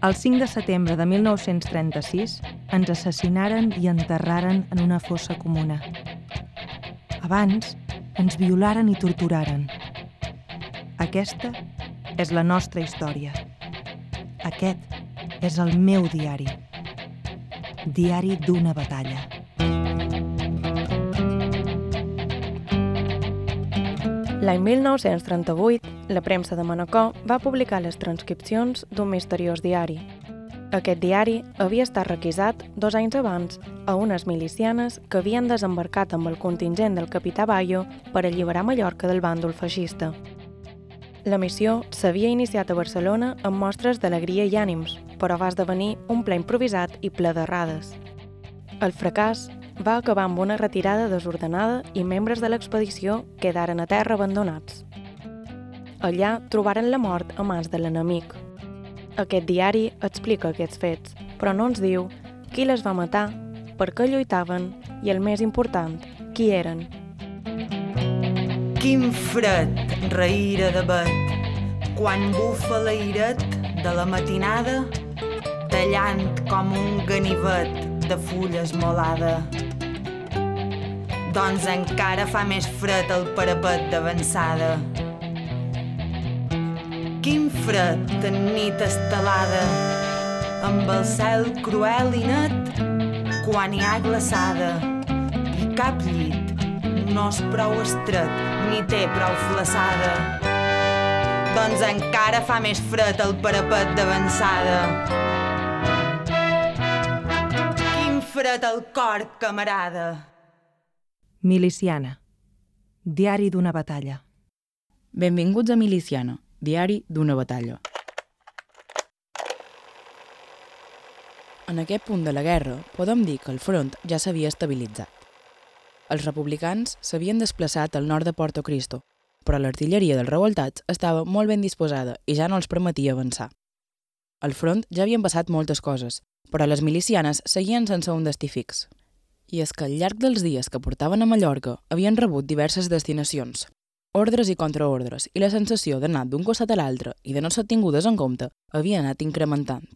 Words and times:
El 0.00 0.14
5 0.14 0.38
de 0.38 0.46
setembre 0.46 0.94
de 0.94 1.04
1936 1.10 2.36
ens 2.76 2.90
assassinaren 2.92 3.72
i 3.82 3.88
enterraren 3.90 4.60
en 4.70 4.82
una 4.84 5.00
fossa 5.02 5.34
comuna. 5.34 5.80
Abans 7.26 7.72
ens 8.14 8.36
violaren 8.38 8.92
i 8.92 8.94
torturaren. 8.94 9.64
Aquesta 11.02 11.50
és 12.14 12.30
la 12.30 12.44
nostra 12.46 12.84
història. 12.84 13.34
Aquest 14.46 15.42
és 15.42 15.58
el 15.58 15.74
meu 15.82 16.06
diari. 16.14 16.46
Diari 17.98 18.38
d'una 18.46 18.78
batalla. 18.78 19.26
L'any 24.46 24.62
1938, 24.62 25.87
la 26.08 26.22
premsa 26.22 26.56
de 26.56 26.64
Manacor 26.64 27.12
va 27.28 27.38
publicar 27.38 27.82
les 27.84 27.98
transcripcions 27.98 28.86
d'un 28.90 29.10
misteriós 29.12 29.62
diari. 29.62 29.98
Aquest 30.72 31.00
diari 31.00 31.42
havia 31.56 31.84
estat 31.86 32.08
requisat 32.08 32.64
dos 32.76 32.94
anys 32.94 33.16
abans 33.16 33.60
a 33.86 33.94
unes 33.96 34.26
milicianes 34.26 35.00
que 35.08 35.20
havien 35.22 35.48
desembarcat 35.48 36.12
amb 36.12 36.28
el 36.28 36.36
contingent 36.36 36.96
del 36.96 37.08
capità 37.08 37.46
Bayo 37.46 37.86
per 38.12 38.26
alliberar 38.26 38.64
Mallorca 38.64 39.08
del 39.08 39.22
bàndol 39.24 39.54
feixista. 39.56 40.12
La 41.24 41.38
missió 41.38 41.82
s'havia 41.90 42.28
iniciat 42.28 42.70
a 42.70 42.76
Barcelona 42.76 43.34
amb 43.42 43.56
mostres 43.60 44.00
d'alegria 44.00 44.44
i 44.44 44.56
ànims, 44.56 44.98
però 45.20 45.36
va 45.40 45.48
esdevenir 45.48 45.96
un 46.08 46.22
ple 46.24 46.36
improvisat 46.36 46.98
i 47.00 47.10
ple 47.10 47.32
d'errades. 47.36 47.94
El 48.80 48.92
fracàs 48.92 49.48
va 49.84 49.96
acabar 49.96 50.24
amb 50.24 50.38
una 50.38 50.56
retirada 50.56 51.08
desordenada 51.08 51.82
i 51.94 52.04
membres 52.04 52.40
de 52.40 52.48
l'expedició 52.48 53.24
quedaren 53.40 53.80
a 53.80 53.86
terra 53.86 54.14
abandonats. 54.14 54.87
Allà 56.00 56.36
trobaren 56.50 56.92
la 56.92 56.98
mort 57.02 57.32
a 57.36 57.42
mans 57.42 57.70
de 57.72 57.78
l'enemic. 57.80 58.34
Aquest 59.18 59.48
diari 59.48 59.88
explica 60.06 60.52
aquests 60.52 60.78
fets, 60.78 61.14
però 61.40 61.50
no 61.50 61.66
ens 61.70 61.80
diu 61.82 62.06
qui 62.54 62.66
les 62.68 62.84
va 62.86 62.94
matar, 62.94 63.26
per 63.78 63.90
què 63.90 64.06
lluitaven 64.06 64.68
i, 65.02 65.10
el 65.10 65.18
més 65.18 65.42
important, 65.42 65.96
qui 66.38 66.52
eren. 66.54 66.84
Quin 68.78 69.08
fred 69.32 69.74
reïra 70.14 70.70
de 70.76 70.84
vet 70.86 71.94
quan 71.98 72.28
bufa 72.30 72.78
l'airet 72.86 73.42
de 73.82 73.94
la 73.94 74.06
matinada 74.06 74.84
tallant 75.72 76.22
com 76.48 76.70
un 76.78 77.02
ganivet 77.10 77.74
de 78.06 78.20
fulla 78.30 78.62
esmolada. 78.62 79.34
Doncs 81.34 81.66
encara 81.70 82.24
fa 82.30 82.46
més 82.46 82.70
fred 82.80 83.10
el 83.14 83.28
parapet 83.36 83.90
d'avançada. 83.92 84.76
Fred 87.68 88.00
de 88.22 88.30
nit 88.32 88.80
estelada, 88.80 89.58
amb 90.64 90.88
el 90.88 91.02
cel 91.04 91.42
cruel 91.60 92.14
i 92.16 92.22
net, 92.24 92.78
quan 93.44 93.74
hi 93.76 93.82
ha 93.84 93.98
glaçada, 94.00 94.70
i 95.60 95.68
cap 95.76 96.00
llit 96.06 96.54
no 97.12 97.26
és 97.28 97.42
prou 97.52 97.74
estret 97.82 98.32
ni 98.70 98.80
té 98.88 99.02
prou 99.12 99.36
flaçada. 99.50 100.14
Doncs 101.58 101.84
encara 101.90 102.40
fa 102.48 102.56
més 102.64 102.80
fred 102.88 103.20
el 103.26 103.36
parapet 103.44 103.92
d'avançada. 104.00 104.80
Quin 107.84 108.18
fred 108.32 108.64
al 108.64 108.80
cor, 108.96 109.28
camarada. 109.44 110.08
Miliciana. 111.44 112.16
Diari 113.04 113.52
d'una 113.52 113.76
batalla. 113.76 114.22
Benvinguts 115.12 115.76
a 115.76 115.76
Miliciana, 115.76 116.40
diari 116.60 117.02
d'una 117.08 117.36
batalla. 117.38 117.78
En 121.68 121.78
aquest 121.78 122.06
punt 122.08 122.24
de 122.24 122.32
la 122.32 122.42
guerra, 122.42 122.78
podem 122.96 123.26
dir 123.26 123.36
que 123.42 123.52
el 123.52 123.60
front 123.60 123.92
ja 124.08 124.18
s'havia 124.18 124.48
estabilitzat. 124.48 125.10
Els 126.08 126.24
republicans 126.24 126.96
s'havien 127.04 127.38
desplaçat 127.38 127.96
al 127.96 128.08
nord 128.08 128.24
de 128.24 128.32
Porto 128.32 128.62
Cristo, 128.64 129.02
però 129.44 129.60
l'artilleria 129.60 130.16
dels 130.16 130.30
revoltats 130.32 130.82
estava 130.88 131.26
molt 131.28 131.52
ben 131.52 131.60
disposada 131.60 132.16
i 132.26 132.34
ja 132.40 132.48
no 132.48 132.56
els 132.56 132.68
permetia 132.72 133.12
avançar. 133.12 133.50
Al 134.40 134.54
front 134.54 134.84
ja 134.88 135.04
havien 135.04 135.22
passat 135.22 135.50
moltes 135.52 135.82
coses, 135.84 136.22
però 136.50 136.66
les 136.66 136.80
milicianes 136.80 137.42
seguien 137.44 137.86
sense 137.86 138.12
un 138.12 138.24
destí 138.24 138.48
fix. 138.48 138.86
I 139.52 139.60
és 139.64 139.72
que 139.72 139.84
al 139.84 139.96
llarg 140.00 140.20
dels 140.20 140.40
dies 140.44 140.68
que 140.72 140.80
portaven 140.80 141.22
a 141.22 141.28
Mallorca 141.28 141.78
havien 141.92 142.16
rebut 142.16 142.48
diverses 142.48 142.88
destinacions, 142.88 143.66
ordres 144.18 144.50
i 144.50 144.56
contraordres, 144.58 145.28
i 145.34 145.40
la 145.40 145.50
sensació 145.50 146.00
d'anar 146.02 146.26
d'un 146.26 146.44
costat 146.44 146.70
a 146.74 146.76
l'altre 146.76 147.14
i 147.22 147.32
de 147.36 147.42
no 147.44 147.50
ser 147.54 147.64
tingudes 147.70 148.06
en 148.06 148.18
compte 148.18 148.50
havia 148.74 149.00
anat 149.00 149.22
incrementant. 149.22 149.88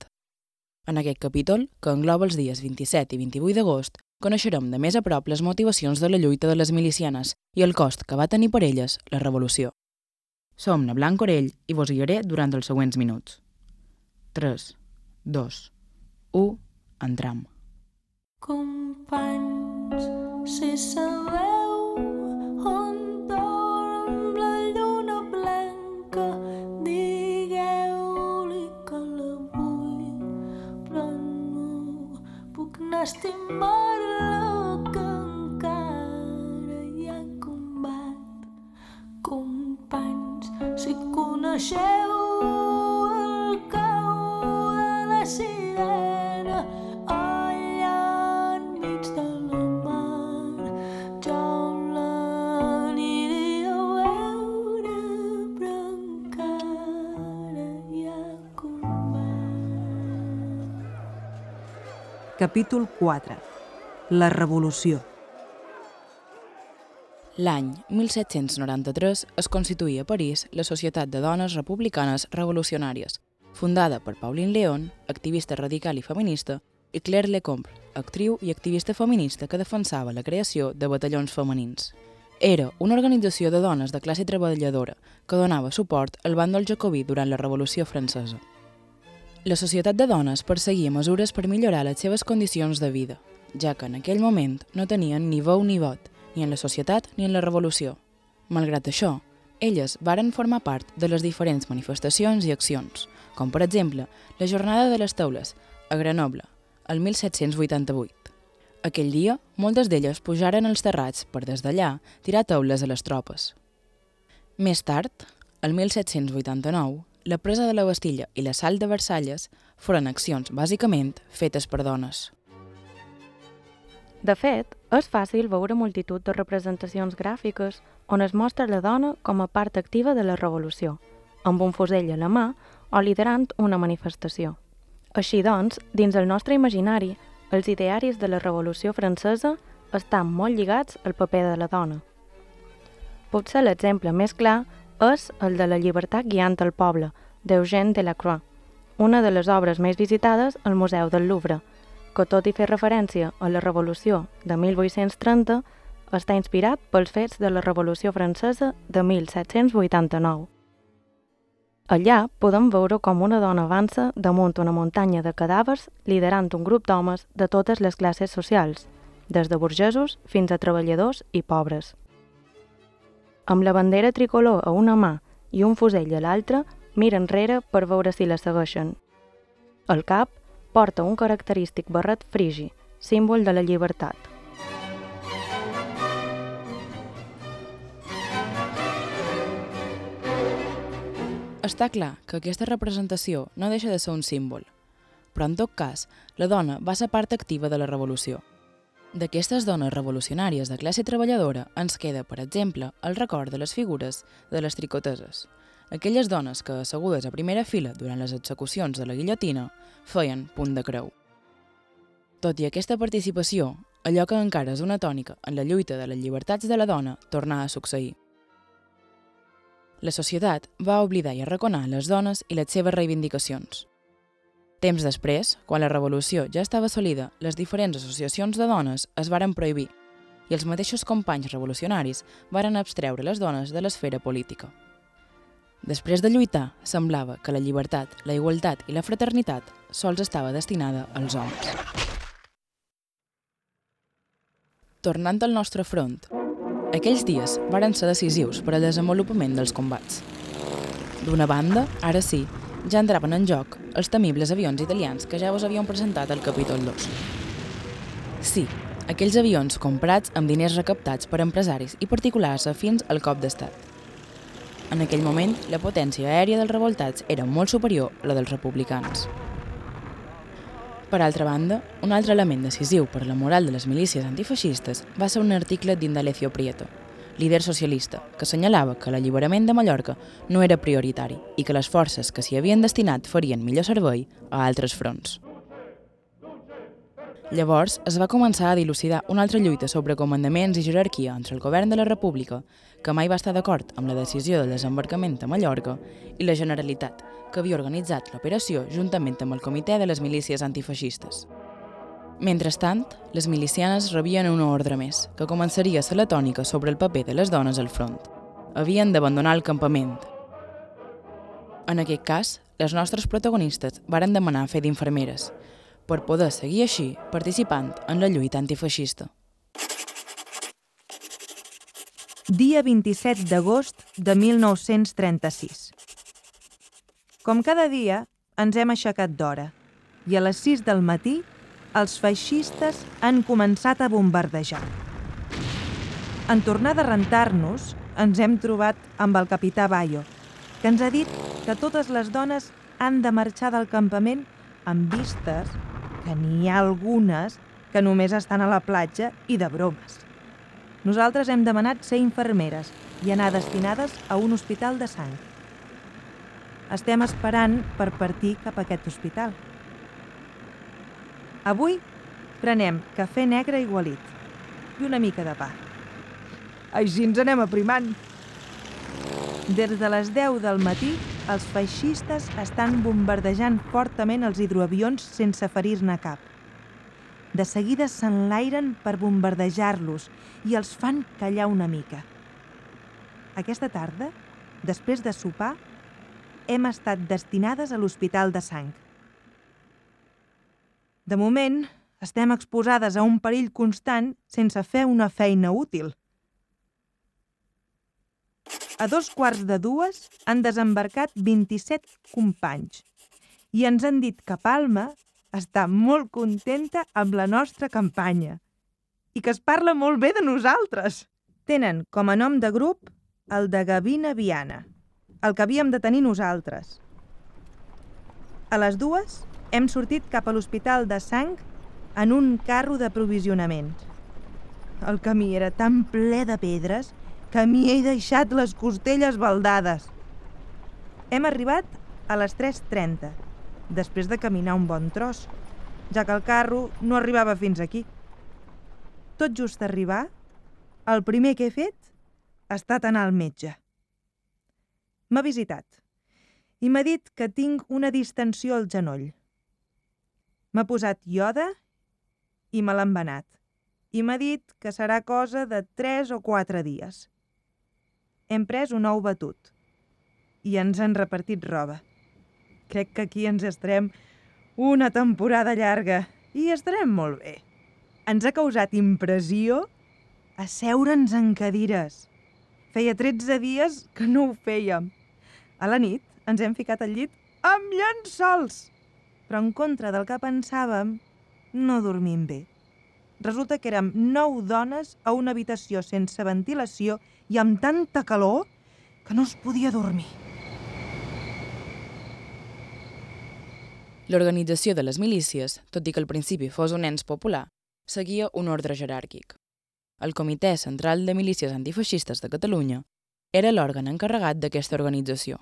En 0.87 0.99
aquest 0.99 1.21
capítol, 1.23 1.69
que 1.81 1.93
engloba 1.95 2.27
els 2.27 2.39
dies 2.39 2.63
27 2.63 3.15
i 3.15 3.21
28 3.21 3.55
d'agost, 3.59 4.01
coneixerem 4.23 4.71
de 4.71 4.81
més 4.83 4.97
a 4.99 5.03
prop 5.03 5.29
les 5.31 5.43
motivacions 5.43 6.01
de 6.03 6.11
la 6.11 6.19
lluita 6.19 6.51
de 6.51 6.57
les 6.57 6.73
milicianes 6.75 7.35
i 7.59 7.63
el 7.67 7.75
cost 7.75 8.03
que 8.07 8.19
va 8.19 8.31
tenir 8.31 8.51
per 8.51 8.65
elles 8.67 8.99
la 9.11 9.23
revolució. 9.23 9.71
Som 10.57 10.87
na 10.87 10.95
Blanc 10.99 11.23
Orell 11.23 11.53
i 11.67 11.79
vos 11.79 11.91
guiaré 11.91 12.21
durant 12.27 12.55
els 12.55 12.67
següents 12.71 12.99
minuts. 12.99 13.41
3, 14.39 14.69
2, 15.39 15.63
1, 16.33 16.59
entram. 17.09 17.47
Companys, 18.43 20.07
si 20.51 20.77
sabeu 20.77 21.62
Capítol 62.53 62.87
4. 62.99 63.35
La 64.11 64.29
revolució. 64.29 64.99
L'any 67.39 67.71
1793 67.89 69.23
es 69.41 69.49
constituïa 69.49 70.05
a 70.05 70.09
París 70.11 70.43
la 70.53 70.67
Societat 70.69 71.09
de 71.09 71.23
Dones 71.25 71.57
Republicanes 71.57 72.27
Revolucionàries, 72.37 73.23
fundada 73.57 74.03
per 74.05 74.19
Pauline 74.21 74.53
Leon, 74.53 74.91
activista 75.09 75.57
radical 75.57 75.97
i 75.97 76.05
feminista, 76.05 76.59
i 76.93 77.01
Claire 77.01 77.33
Lecombre, 77.33 77.73
actriu 77.95 78.37
i 78.43 78.53
activista 78.53 78.93
feminista 78.93 79.49
que 79.49 79.57
defensava 79.57 80.13
la 80.13 80.29
creació 80.29 80.75
de 80.75 80.93
batallons 80.93 81.33
femenins. 81.33 81.95
Era 82.39 82.69
una 82.79 83.01
organització 83.01 83.49
de 83.49 83.65
dones 83.65 83.97
de 83.97 84.05
classe 84.05 84.29
treballadora 84.29 84.99
que 85.25 85.41
donava 85.41 85.73
suport 85.73 86.21
al 86.23 86.37
bàndol 86.37 86.69
jacobí 86.69 87.01
durant 87.03 87.33
la 87.33 87.41
Revolució 87.41 87.89
Francesa. 87.89 88.37
La 89.45 89.57
Societat 89.57 89.97
de 89.99 90.07
Dones 90.07 90.45
perseguia 90.47 90.91
mesures 90.95 91.33
per 91.35 91.49
millorar 91.51 91.81
les 91.83 91.99
seves 91.99 92.23
condicions 92.23 92.79
de 92.79 92.93
vida, 92.95 93.17
ja 93.59 93.73
que 93.75 93.89
en 93.91 93.97
aquell 93.99 94.21
moment 94.23 94.61
no 94.79 94.87
tenien 94.87 95.27
ni 95.33 95.41
veu 95.43 95.65
ni 95.67 95.81
vot, 95.83 95.99
ni 96.37 96.45
en 96.45 96.55
la 96.55 96.59
societat 96.61 97.09
ni 97.17 97.27
en 97.27 97.35
la 97.35 97.43
revolució. 97.43 97.97
Malgrat 98.55 98.87
això, 98.87 99.17
elles 99.59 99.97
varen 99.99 100.31
formar 100.31 100.63
part 100.63 100.87
de 100.95 101.11
les 101.11 101.27
diferents 101.27 101.67
manifestacions 101.67 102.47
i 102.47 102.55
accions, 102.55 103.09
com 103.35 103.51
per 103.51 103.65
exemple 103.67 104.07
la 104.39 104.47
Jornada 104.47 104.89
de 104.95 105.03
les 105.03 105.19
Teules, 105.19 105.57
a 105.91 105.99
Grenoble, 105.99 106.47
el 106.87 107.03
1788. 107.03 108.15
Aquell 108.87 109.11
dia, 109.11 109.41
moltes 109.57 109.91
d'elles 109.91 110.23
pujaren 110.23 110.71
als 110.71 110.87
terrats 110.87 111.27
per 111.27 111.43
des 111.43 111.67
d'allà 111.67 111.97
tirar 112.23 112.47
teules 112.47 112.87
a 112.87 112.87
les 112.87 113.03
tropes. 113.03 113.57
Més 114.55 114.87
tard, 114.87 115.11
el 115.67 115.75
1789, 115.75 117.03
la 117.25 117.39
presa 117.39 117.67
de 117.67 117.75
la 117.75 117.85
Bastilla 117.85 118.27
i 118.35 118.43
l'assalt 118.43 118.81
de 118.81 118.89
Versalles 118.91 119.49
foren 119.77 120.09
accions 120.11 120.51
bàsicament 120.51 121.15
fetes 121.31 121.67
per 121.67 121.83
dones. 121.87 122.31
De 124.23 124.35
fet, 124.39 124.77
és 124.95 125.09
fàcil 125.11 125.49
veure 125.51 125.75
multitud 125.75 126.23
de 126.23 126.35
representacions 126.35 127.17
gràfiques 127.19 127.81
on 128.07 128.23
es 128.23 128.35
mostra 128.35 128.69
la 128.71 128.81
dona 128.81 129.15
com 129.23 129.41
a 129.41 129.49
part 129.49 129.77
activa 129.77 130.15
de 130.15 130.23
la 130.23 130.37
revolució, 130.37 130.99
amb 131.45 131.63
un 131.63 131.73
fusell 131.73 132.11
a 132.13 132.19
la 132.19 132.29
mà 132.29 132.53
o 132.91 133.01
liderant 133.01 133.49
una 133.59 133.79
manifestació. 133.79 134.55
Així 135.15 135.43
doncs, 135.43 135.81
dins 135.93 136.15
el 136.17 136.29
nostre 136.29 136.55
imaginari, 136.55 137.17
els 137.51 137.69
idearis 137.69 138.19
de 138.19 138.29
la 138.29 138.39
Revolució 138.39 138.95
Francesa 138.97 139.57
estan 139.93 140.31
molt 140.33 140.57
lligats 140.57 140.97
al 141.05 141.13
paper 141.13 141.43
de 141.51 141.57
la 141.61 141.69
dona. 141.69 141.99
Potser 143.33 143.63
l'exemple 143.63 144.13
més 144.13 144.33
clar 144.33 144.63
és 145.11 145.31
el 145.41 145.57
de 145.59 145.67
la 145.67 145.79
llibertat 145.83 146.27
guiant 146.31 146.57
el 146.63 146.73
poble, 146.73 147.11
d'Eugène 147.43 147.93
Delacroix, 147.93 148.41
una 148.99 149.23
de 149.23 149.31
les 149.33 149.49
obres 149.49 149.81
més 149.81 149.97
visitades 149.97 150.59
al 150.63 150.77
Museu 150.79 151.11
del 151.11 151.27
Louvre, 151.27 151.61
que 152.15 152.27
tot 152.27 152.47
i 152.47 152.53
fer 152.53 152.69
referència 152.71 153.33
a 153.41 153.49
la 153.49 153.61
Revolució 153.65 154.27
de 154.45 154.57
1830, 154.57 155.63
està 156.13 156.37
inspirat 156.37 156.81
pels 156.93 157.11
fets 157.11 157.41
de 157.41 157.51
la 157.51 157.63
Revolució 157.65 158.13
Francesa 158.13 158.75
de 158.89 159.03
1789. 159.03 160.47
Allà 161.89 162.19
podem 162.39 162.69
veure 162.71 162.99
com 163.03 163.25
una 163.27 163.41
dona 163.41 163.65
avança 163.67 164.13
damunt 164.15 164.55
una 164.63 164.73
muntanya 164.73 165.23
de 165.23 165.33
cadàvers 165.33 165.89
liderant 166.07 166.49
un 166.55 166.65
grup 166.65 166.87
d'homes 166.87 167.27
de 167.35 167.49
totes 167.49 167.81
les 167.81 167.97
classes 167.97 168.31
socials, 168.31 168.87
des 169.29 169.49
de 169.49 169.57
burgesos 169.57 170.19
fins 170.27 170.53
a 170.53 170.59
treballadors 170.59 171.25
i 171.33 171.43
pobres. 171.43 171.95
Amb 173.53 173.67
la 173.67 173.73
bandera 173.77 174.15
tricolor 174.17 174.63
a 174.65 174.71
una 174.73 174.95
mà 174.97 175.11
i 175.53 175.61
un 175.67 175.75
fusell 175.77 176.13
a 176.17 176.21
l'altra, 176.25 176.63
mira 176.97 177.19
enrere 177.21 177.59
per 177.61 177.83
veure 177.85 178.13
si 178.17 178.25
la 178.25 178.39
segueixen. 178.41 178.95
El 179.93 180.07
cap 180.09 180.31
porta 180.73 181.05
un 181.05 181.19
característic 181.21 181.91
barret 181.93 182.25
frigi, 182.33 182.71
símbol 182.97 183.45
de 183.45 183.53
la 183.53 183.65
llibertat. 183.67 184.17
Està 191.61 191.91
clar 191.93 192.15
que 192.25 192.41
aquesta 192.41 192.71
representació 192.73 193.51
no 193.55 193.69
deixa 193.69 193.93
de 193.93 194.01
ser 194.01 194.17
un 194.17 194.25
símbol, 194.25 194.65
però 195.37 195.51
en 195.51 195.59
tot 195.61 195.77
cas, 195.77 196.09
la 196.41 196.49
dona 196.49 196.81
va 196.81 196.97
ser 196.97 197.13
part 197.13 197.37
activa 197.37 197.69
de 197.69 197.85
la 197.85 197.91
revolució. 197.93 198.41
D'aquestes 199.13 199.67
dones 199.69 199.93
revolucionàries 199.93 200.71
de 200.73 200.79
classe 200.81 201.03
treballadora 201.05 201.67
ens 201.77 201.99
queda, 202.01 202.23
per 202.25 202.39
exemple, 202.41 202.95
el 203.05 203.17
record 203.19 203.53
de 203.53 203.59
les 203.61 203.75
figures 203.77 204.23
de 204.51 204.63
les 204.65 204.73
tricoteses, 204.75 205.49
aquelles 205.93 206.31
dones 206.33 206.63
que, 206.65 206.79
assegudes 206.81 207.27
a 207.29 207.35
primera 207.35 207.67
fila 207.69 207.93
durant 207.93 208.17
les 208.25 208.33
execucions 208.33 208.97
de 208.97 209.05
la 209.05 209.15
guillotina, 209.19 209.67
feien 210.09 210.47
punt 210.57 210.73
de 210.73 210.87
creu. 210.87 211.13
Tot 212.41 212.65
i 212.65 212.71
aquesta 212.71 212.97
participació, 212.97 213.75
allò 214.09 214.25
que 214.25 214.41
encara 214.41 214.73
és 214.73 214.81
una 214.81 214.97
tònica 214.99 215.37
en 215.45 215.61
la 215.61 215.69
lluita 215.69 216.01
de 216.01 216.09
les 216.09 216.19
llibertats 216.19 216.65
de 216.65 216.81
la 216.81 216.89
dona 216.89 217.19
tornà 217.29 217.63
a 217.63 217.69
succeir. 217.69 218.15
La 220.01 220.11
societat 220.11 220.73
va 220.81 221.03
oblidar 221.05 221.37
i 221.37 221.45
arraconar 221.45 221.85
les 221.87 222.09
dones 222.09 222.47
i 222.49 222.57
les 222.57 222.73
seves 222.73 222.97
reivindicacions. 222.97 223.87
Temps 224.83 225.05
després, 225.07 225.53
quan 225.71 225.79
la 225.79 225.89
revolució 225.93 226.49
ja 226.51 226.63
estava 226.65 226.89
assolida, 226.91 227.29
les 227.39 227.55
diferents 227.55 227.95
associacions 228.01 228.57
de 228.59 228.67
dones 228.67 229.05
es 229.15 229.29
varen 229.31 229.53
prohibir 229.55 229.87
i 230.51 230.57
els 230.57 230.65
mateixos 230.67 231.05
companys 231.07 231.53
revolucionaris 231.53 232.25
varen 232.51 232.75
abstreure 232.77 233.23
les 233.23 233.39
dones 233.39 233.71
de 233.71 233.79
l'esfera 233.79 234.19
política. 234.19 234.73
Després 235.87 236.23
de 236.23 236.33
lluitar, 236.35 236.73
semblava 236.83 237.37
que 237.39 237.55
la 237.55 237.61
llibertat, 237.63 238.11
la 238.27 238.35
igualtat 238.35 238.83
i 238.91 238.97
la 238.97 239.05
fraternitat 239.07 239.71
sols 239.95 240.19
estava 240.25 240.51
destinada 240.51 241.07
als 241.15 241.39
homes. 241.39 241.71
Tornant 245.03 245.39
al 245.47 245.55
nostre 245.55 245.87
front, 245.87 246.19
aquells 246.91 247.23
dies 247.27 247.55
varen 247.71 247.95
ser 247.95 248.11
decisius 248.11 248.65
per 248.67 248.75
al 248.75 248.89
desenvolupament 248.91 249.55
dels 249.55 249.75
combats. 249.75 250.25
D'una 251.23 251.47
banda, 251.47 251.87
ara 252.03 252.19
sí, 252.23 252.43
ja 252.91 253.01
entraven 253.01 253.35
en 253.37 253.45
joc 253.47 253.77
els 253.95 254.11
temibles 254.11 254.51
avions 254.51 254.81
italians 254.83 255.27
que 255.29 255.39
ja 255.39 255.53
us 255.55 255.65
havíem 255.67 255.87
presentat 255.87 256.31
al 256.31 256.43
capítol 256.43 256.83
2. 256.87 257.07
Sí, 258.43 258.65
aquells 259.13 259.37
avions 259.39 259.79
comprats 259.79 260.33
amb 260.39 260.51
diners 260.51 260.75
recaptats 260.79 261.31
per 261.31 261.43
empresaris 261.45 261.95
i 262.01 262.09
particulars 262.11 262.67
afins 262.67 263.05
al 263.09 263.23
cop 263.23 263.41
d'estat. 263.43 263.71
En 264.93 265.01
aquell 265.01 265.23
moment, 265.25 265.55
la 265.73 265.81
potència 265.81 266.29
aèria 266.29 266.59
dels 266.61 266.73
revoltats 266.73 267.25
era 267.33 267.47
molt 267.47 267.71
superior 267.73 268.11
a 268.23 268.29
la 268.29 268.37
dels 268.37 268.51
republicans. 268.53 269.29
Per 271.13 271.21
altra 271.21 271.45
banda, 271.45 271.83
un 272.03 272.13
altre 272.13 272.33
element 272.33 272.65
decisiu 272.65 273.07
per 273.07 273.27
la 273.29 273.37
moral 273.37 273.69
de 273.69 273.73
les 273.77 273.87
milícies 273.87 274.25
antifeixistes 274.25 275.05
va 275.21 275.29
ser 275.29 275.45
un 275.45 275.53
article 275.53 275.97
d'Indalecio 275.97 276.51
Prieto, 276.51 276.89
líder 277.39 277.63
socialista, 277.63 278.23
que 278.39 278.45
assenyalava 278.45 278.97
que 278.99 279.11
l'alliberament 279.11 279.67
de 279.67 279.75
Mallorca 279.75 280.17
no 280.49 280.63
era 280.63 280.81
prioritari 280.81 281.39
i 281.57 281.65
que 281.65 281.77
les 281.77 281.89
forces 281.89 282.33
que 282.33 282.43
s'hi 282.43 282.59
havien 282.59 282.83
destinat 282.83 283.31
farien 283.31 283.65
millor 283.65 283.89
servei 283.89 284.27
a 284.51 284.67
altres 284.67 284.95
fronts. 284.95 285.41
Llavors 287.53 287.99
es 288.09 288.15
va 288.17 288.31
començar 288.33 288.71
a 288.71 288.77
dilucidar 288.79 289.19
una 289.29 289.43
altra 289.43 289.59
lluita 289.61 289.89
sobre 289.89 290.17
comandaments 290.17 290.79
i 290.81 290.85
jerarquia 290.87 291.35
entre 291.37 291.53
el 291.55 291.61
govern 291.61 291.91
de 291.91 291.99
la 292.01 292.07
República, 292.09 292.63
que 293.05 293.13
mai 293.13 293.29
va 293.29 293.37
estar 293.37 293.53
d'acord 293.53 293.93
amb 294.01 294.09
la 294.09 294.17
decisió 294.17 294.61
del 294.61 294.73
desembarcament 294.73 295.37
a 295.43 295.51
Mallorca, 295.53 295.99
i 296.39 296.47
la 296.49 296.57
Generalitat, 296.57 297.21
que 297.53 297.61
havia 297.61 297.77
organitzat 297.77 298.33
l'operació 298.33 298.87
juntament 298.89 299.37
amb 299.45 299.53
el 299.53 299.61
Comitè 299.61 299.99
de 300.01 300.09
les 300.09 300.25
Milícies 300.25 300.65
Antifeixistes. 300.65 301.45
Mentrestant, 302.41 303.05
les 303.33 303.47
milicianes 303.49 304.11
rebien 304.13 304.49
una 304.51 304.69
ordre 304.73 304.97
més, 304.97 305.29
que 305.37 305.47
començaria 305.47 306.01
a 306.01 306.07
ser 306.07 306.17
la 306.17 306.27
tònica 306.27 306.65
sobre 306.65 306.91
el 306.91 306.99
paper 306.99 307.25
de 307.29 307.35
les 307.35 307.51
dones 307.51 307.79
al 307.79 307.89
front. 307.89 308.19
Havien 308.75 309.13
d'abandonar 309.13 309.55
el 309.55 309.63
campament. 309.63 310.17
En 311.87 312.01
aquest 312.01 312.25
cas, 312.25 312.61
les 312.79 312.95
nostres 312.95 313.27
protagonistes 313.27 314.01
varen 314.09 314.33
demanar 314.33 314.67
fer 314.69 314.81
d'infermeres, 314.83 315.53
per 316.07 316.25
poder 316.27 316.51
seguir 316.51 316.83
així 316.87 317.13
participant 317.31 317.93
en 318.09 318.21
la 318.21 318.31
lluita 318.33 318.59
antifeixista. 318.59 319.29
Dia 322.49 322.83
27 322.83 323.47
d'agost 323.49 324.03
de 324.17 324.35
1936. 324.35 325.93
Com 327.43 327.63
cada 327.63 327.89
dia, 327.89 328.25
ens 328.59 328.77
hem 328.77 328.91
aixecat 328.93 329.33
d'hora 329.39 329.71
i 330.29 330.37
a 330.37 330.43
les 330.43 330.59
6 330.61 330.85
del 330.87 331.01
matí 331.03 331.41
els 331.93 332.15
feixistes 332.21 333.03
han 333.21 333.43
començat 333.45 334.01
a 334.01 334.09
bombardejar. 334.09 334.81
En 336.53 336.63
tornar 336.65 336.95
de 336.97 337.05
rentar-nos, 337.05 337.93
ens 338.17 338.41
hem 338.41 338.57
trobat 338.61 338.97
amb 339.21 339.37
el 339.37 339.49
capità 339.49 339.89
Bayo, 339.89 340.23
que 340.81 340.89
ens 340.89 341.03
ha 341.05 341.11
dit 341.13 341.29
que 341.67 341.77
totes 341.77 342.09
les 342.09 342.33
dones 342.33 342.71
han 342.99 343.21
de 343.23 343.33
marxar 343.33 343.71
del 343.75 343.89
campament 343.93 344.45
amb 344.89 345.13
vistes 345.13 345.69
que 346.25 346.35
n'hi 346.39 346.69
ha 346.69 346.81
algunes 346.81 347.59
que 347.93 348.03
només 348.03 348.33
estan 348.33 348.65
a 348.65 348.71
la 348.71 348.81
platja 348.81 349.31
i 349.49 349.59
de 349.61 349.69
bromes. 349.69 350.21
Nosaltres 351.05 351.51
hem 351.53 351.65
demanat 351.67 352.05
ser 352.07 352.21
infermeres 352.23 352.93
i 353.23 353.33
anar 353.35 353.51
destinades 353.53 354.15
a 354.29 354.39
un 354.41 354.55
hospital 354.57 354.99
de 354.99 355.11
sang. 355.11 355.35
Estem 356.93 357.25
esperant 357.27 357.81
per 357.99 358.11
partir 358.17 358.57
cap 358.65 358.79
a 358.79 358.87
aquest 358.87 359.07
hospital. 359.11 359.53
Avui 361.63 362.01
prenem 362.59 362.97
cafè 363.15 363.45
negre 363.47 363.79
igualit 363.83 364.99
i 364.99 365.05
una 365.07 365.21
mica 365.23 365.45
de 365.47 365.53
pa. 365.55 365.69
Així 366.99 367.23
ens 367.23 367.39
anem 367.39 367.61
aprimant. 367.63 368.09
Des 369.77 369.93
de 370.01 370.09
les 370.11 370.33
10 370.35 370.59
del 370.65 370.83
matí, 370.83 371.13
els 371.53 371.63
feixistes 371.71 372.49
estan 372.59 372.99
bombardejant 373.05 373.79
fortament 373.93 374.43
els 374.49 374.59
hidroavions 374.59 375.23
sense 375.23 375.69
ferir-ne 375.71 376.17
cap. 376.23 376.41
De 377.55 377.65
seguida 377.69 378.09
s'enlairen 378.11 378.97
per 379.05 379.15
bombardejar-los 379.21 380.27
i 380.67 380.75
els 380.75 380.91
fan 380.99 381.23
callar 381.39 381.69
una 381.71 381.87
mica. 381.87 382.25
Aquesta 383.55 383.87
tarda, 383.93 384.33
després 384.83 385.23
de 385.23 385.31
sopar, 385.37 385.77
hem 386.67 386.91
estat 386.91 387.23
destinades 387.31 387.93
a 387.93 388.01
l'Hospital 388.03 388.51
de 388.51 388.65
Sang. 388.65 388.91
De 391.25 391.37
moment, 391.39 391.85
estem 392.23 392.51
exposades 392.55 393.17
a 393.17 393.23
un 393.23 393.39
perill 393.43 393.71
constant 393.71 394.33
sense 394.51 394.83
fer 394.83 395.05
una 395.07 395.29
feina 395.31 395.71
útil. 395.71 396.13
A 398.99 399.09
dos 399.11 399.31
quarts 399.35 399.65
de 399.67 399.79
dues 399.83 400.29
han 400.47 400.63
desembarcat 400.63 401.33
27 401.35 402.35
companys 402.35 403.03
i 403.73 403.87
ens 403.89 404.05
han 404.05 404.21
dit 404.23 404.39
que 404.47 404.59
Palma 404.59 405.09
està 405.57 405.87
molt 405.91 406.31
contenta 406.31 407.05
amb 407.19 407.35
la 407.39 407.49
nostra 407.51 407.89
campanya 407.89 408.59
i 409.35 409.41
que 409.41 409.53
es 409.55 409.61
parla 409.61 409.95
molt 409.95 410.21
bé 410.21 410.33
de 410.37 410.45
nosaltres. 410.45 411.27
Tenen 411.67 412.05
com 412.11 412.29
a 412.29 412.37
nom 412.37 412.59
de 412.61 412.71
grup 412.75 413.11
el 413.51 413.71
de 413.71 413.85
Gavina 413.85 414.35
Viana, 414.35 414.83
el 415.43 415.55
que 415.55 415.65
havíem 415.65 415.91
de 415.91 416.01
tenir 416.01 416.23
nosaltres. 416.23 416.99
A 418.71 418.79
les 418.81 418.99
dues 418.99 419.43
hem 419.73 419.89
sortit 419.89 420.25
cap 420.29 420.49
a 420.49 420.53
l'Hospital 420.53 421.07
de 421.09 421.17
Sang 421.25 421.57
en 422.21 422.33
un 422.37 422.59
carro 422.61 422.99
d'aprovisionament. 423.01 423.89
El 425.09 425.19
camí 425.25 425.55
era 425.57 425.71
tan 425.73 426.03
ple 426.13 426.45
de 426.47 426.59
pedres 426.61 427.11
que 427.55 427.65
m'hi 427.67 427.89
he 427.91 427.97
deixat 428.05 428.53
les 428.53 428.77
costelles 428.77 429.41
baldades. 429.41 430.05
Hem 431.33 431.49
arribat 431.49 431.89
a 432.29 432.37
les 432.37 432.55
3.30, 432.61 433.33
després 433.89 434.29
de 434.29 434.39
caminar 434.39 434.77
un 434.77 434.87
bon 434.87 435.09
tros, 435.11 435.47
ja 436.13 436.27
que 436.29 436.37
el 436.37 436.45
carro 436.45 436.85
no 437.01 437.17
arribava 437.17 437.57
fins 437.57 437.81
aquí. 437.81 438.05
Tot 439.41 439.57
just 439.57 439.83
arribar, 439.83 440.27
el 441.09 441.25
primer 441.25 441.57
que 441.57 441.73
he 441.73 441.75
fet 441.75 441.97
ha 442.69 442.77
estat 442.77 443.09
anar 443.09 443.25
al 443.25 443.33
metge. 443.33 443.73
M'ha 445.33 445.43
visitat 445.43 445.87
i 446.85 446.91
m'ha 446.93 447.09
dit 447.09 447.33
que 447.33 447.49
tinc 447.49 447.89
una 447.89 448.13
distensió 448.13 448.77
al 448.77 448.93
genoll. 448.93 449.31
M'ha 450.73 450.87
posat 450.89 451.19
ioda 451.29 451.67
i 452.73 452.81
me 452.81 452.95
l'ha 452.97 453.05
envenat. 453.05 453.45
I 454.17 454.23
m'ha 454.25 454.39
dit 454.41 454.63
que 454.81 454.93
serà 454.93 455.19
cosa 455.25 455.67
de 455.69 455.83
3 456.01 456.33
o 456.33 456.41
4 456.45 456.81
dies. 456.87 457.27
Hem 458.49 458.65
pres 458.69 458.93
un 458.97 459.05
ou 459.09 459.21
batut 459.25 459.73
i 460.65 460.79
ens 460.81 461.01
han 461.01 461.17
repartit 461.19 461.65
roba. 461.69 461.99
Crec 462.89 463.13
que 463.13 463.27
aquí 463.27 463.45
ens 463.51 463.65
estarem 463.69 464.09
una 464.77 465.11
temporada 465.13 465.75
llarga 465.77 466.23
i 466.57 466.71
estarem 466.73 467.13
molt 467.13 467.43
bé. 467.45 467.59
Ens 468.29 468.47
ha 468.47 468.55
causat 468.57 468.95
impressió 468.97 469.83
asseure'ns 470.57 471.35
en 471.37 471.53
cadires. 471.59 472.27
Feia 472.97 473.13
13 473.17 473.59
dies 473.61 474.07
que 474.17 474.29
no 474.29 474.49
ho 474.49 474.57
fèiem. 474.57 475.11
A 475.81 475.89
la 475.89 476.01
nit 476.01 476.25
ens 476.49 476.65
hem 476.65 476.77
ficat 476.77 477.05
al 477.05 477.13
llit 477.17 477.33
amb 477.61 477.93
llençols. 477.93 478.87
Però 479.53 479.61
en 479.61 479.75
contra 479.77 480.09
del 480.09 480.23
que 480.25 480.39
pensàvem, 480.41 481.19
no 481.77 481.99
dormim 482.01 482.47
bé. 482.49 482.63
Resulta 483.45 483.77
que 483.77 483.91
érem 483.91 484.07
nou 484.17 484.63
dones 484.65 485.11
a 485.29 485.35
una 485.37 485.53
habitació 485.53 486.01
sense 486.01 486.41
ventilació 486.49 487.19
i 487.53 487.59
amb 487.61 487.77
tanta 487.83 488.23
calor 488.25 488.63
que 489.27 489.37
no 489.37 489.45
es 489.45 489.53
podia 489.61 489.91
dormir. 489.93 490.25
L'organització 494.33 494.95
de 494.97 495.05
les 495.05 495.21
milícies, 495.21 495.83
tot 495.93 496.09
i 496.09 496.15
que 496.17 496.23
al 496.25 496.31
principi 496.31 496.71
fos 496.73 496.97
un 496.97 497.05
ens 497.05 497.21
popular, 497.21 497.67
seguia 498.09 498.49
un 498.57 498.73
ordre 498.73 498.97
jeràrquic. 498.97 499.53
El 500.25 500.33
Comitè 500.33 500.79
Central 500.81 501.27
de 501.29 501.37
Milícies 501.37 501.77
Antifeixistes 501.77 502.41
de 502.41 502.49
Catalunya 502.49 503.03
era 503.53 503.77
l'òrgan 503.77 504.09
encarregat 504.09 504.65
d'aquesta 504.65 504.97
organització. 504.97 505.61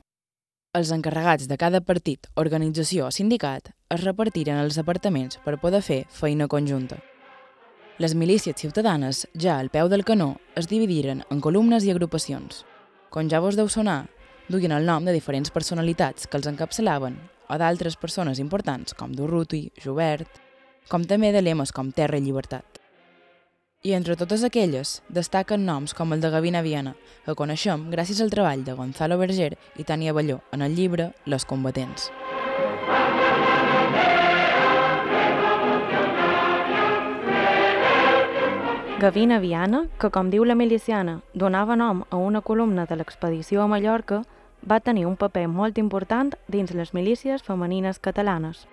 Els 0.71 0.93
encarregats 0.95 1.49
de 1.50 1.57
cada 1.59 1.81
partit, 1.83 2.29
organització 2.39 3.09
o 3.09 3.11
sindicat 3.11 3.73
es 3.91 4.05
repartiren 4.05 4.61
els 4.62 4.77
apartaments 4.79 5.41
per 5.43 5.57
poder 5.59 5.81
fer 5.83 6.05
feina 6.15 6.47
conjunta. 6.47 7.00
Les 7.99 8.15
milícies 8.15 8.55
ciutadanes, 8.62 9.25
ja 9.35 9.57
al 9.59 9.73
peu 9.75 9.91
del 9.91 10.05
canó, 10.07 10.37
es 10.55 10.71
dividiren 10.71 11.25
en 11.27 11.41
columnes 11.43 11.83
i 11.83 11.91
agrupacions. 11.91 12.62
Com 13.11 13.27
ja 13.27 13.43
vos 13.43 13.59
deu 13.59 13.67
sonar, 13.67 14.05
duien 14.47 14.71
el 14.71 14.87
nom 14.87 15.03
de 15.03 15.17
diferents 15.17 15.50
personalitats 15.50 16.31
que 16.31 16.39
els 16.39 16.47
encapçalaven 16.47 17.19
o 17.50 17.59
d'altres 17.59 17.99
persones 17.99 18.39
importants 18.39 18.95
com 18.95 19.11
Durruti, 19.11 19.73
Jubert, 19.75 20.39
com 20.87 21.03
també 21.03 21.35
de 21.35 21.43
lemes 21.43 21.75
com 21.75 21.91
Terra 21.91 22.23
i 22.23 22.23
Llibertat. 22.23 22.80
I 23.83 23.95
entre 23.97 24.13
totes 24.13 24.43
aquelles 24.45 24.99
destaquen 25.09 25.63
noms 25.65 25.95
com 25.97 26.11
el 26.13 26.21
de 26.21 26.29
Gavina 26.29 26.61
Viana, 26.61 26.91
que 27.25 27.33
coneixem 27.33 27.87
gràcies 27.89 28.19
al 28.21 28.29
treball 28.29 28.61
de 28.67 28.75
Gonzalo 28.77 29.17
Berger 29.17 29.55
i 29.81 29.87
Tania 29.89 30.13
Balló 30.13 30.43
en 30.53 30.61
el 30.61 30.75
llibre 30.77 31.15
Les 31.25 31.47
combatents. 31.49 32.11
Gavina 39.01 39.39
Viana, 39.41 39.87
que 39.97 40.13
com 40.13 40.29
diu 40.29 40.45
la 40.45 40.59
miliciana, 40.61 41.23
donava 41.33 41.73
nom 41.73 42.05
a 42.11 42.21
una 42.21 42.45
columna 42.45 42.85
de 42.85 43.01
l'expedició 43.01 43.63
a 43.63 43.67
Mallorca, 43.67 44.21
va 44.61 44.83
tenir 44.85 45.07
un 45.09 45.17
paper 45.17 45.47
molt 45.49 45.81
important 45.81 46.37
dins 46.53 46.77
les 46.77 46.93
milícies 46.93 47.41
femenines 47.41 47.97
catalanes. 47.99 48.67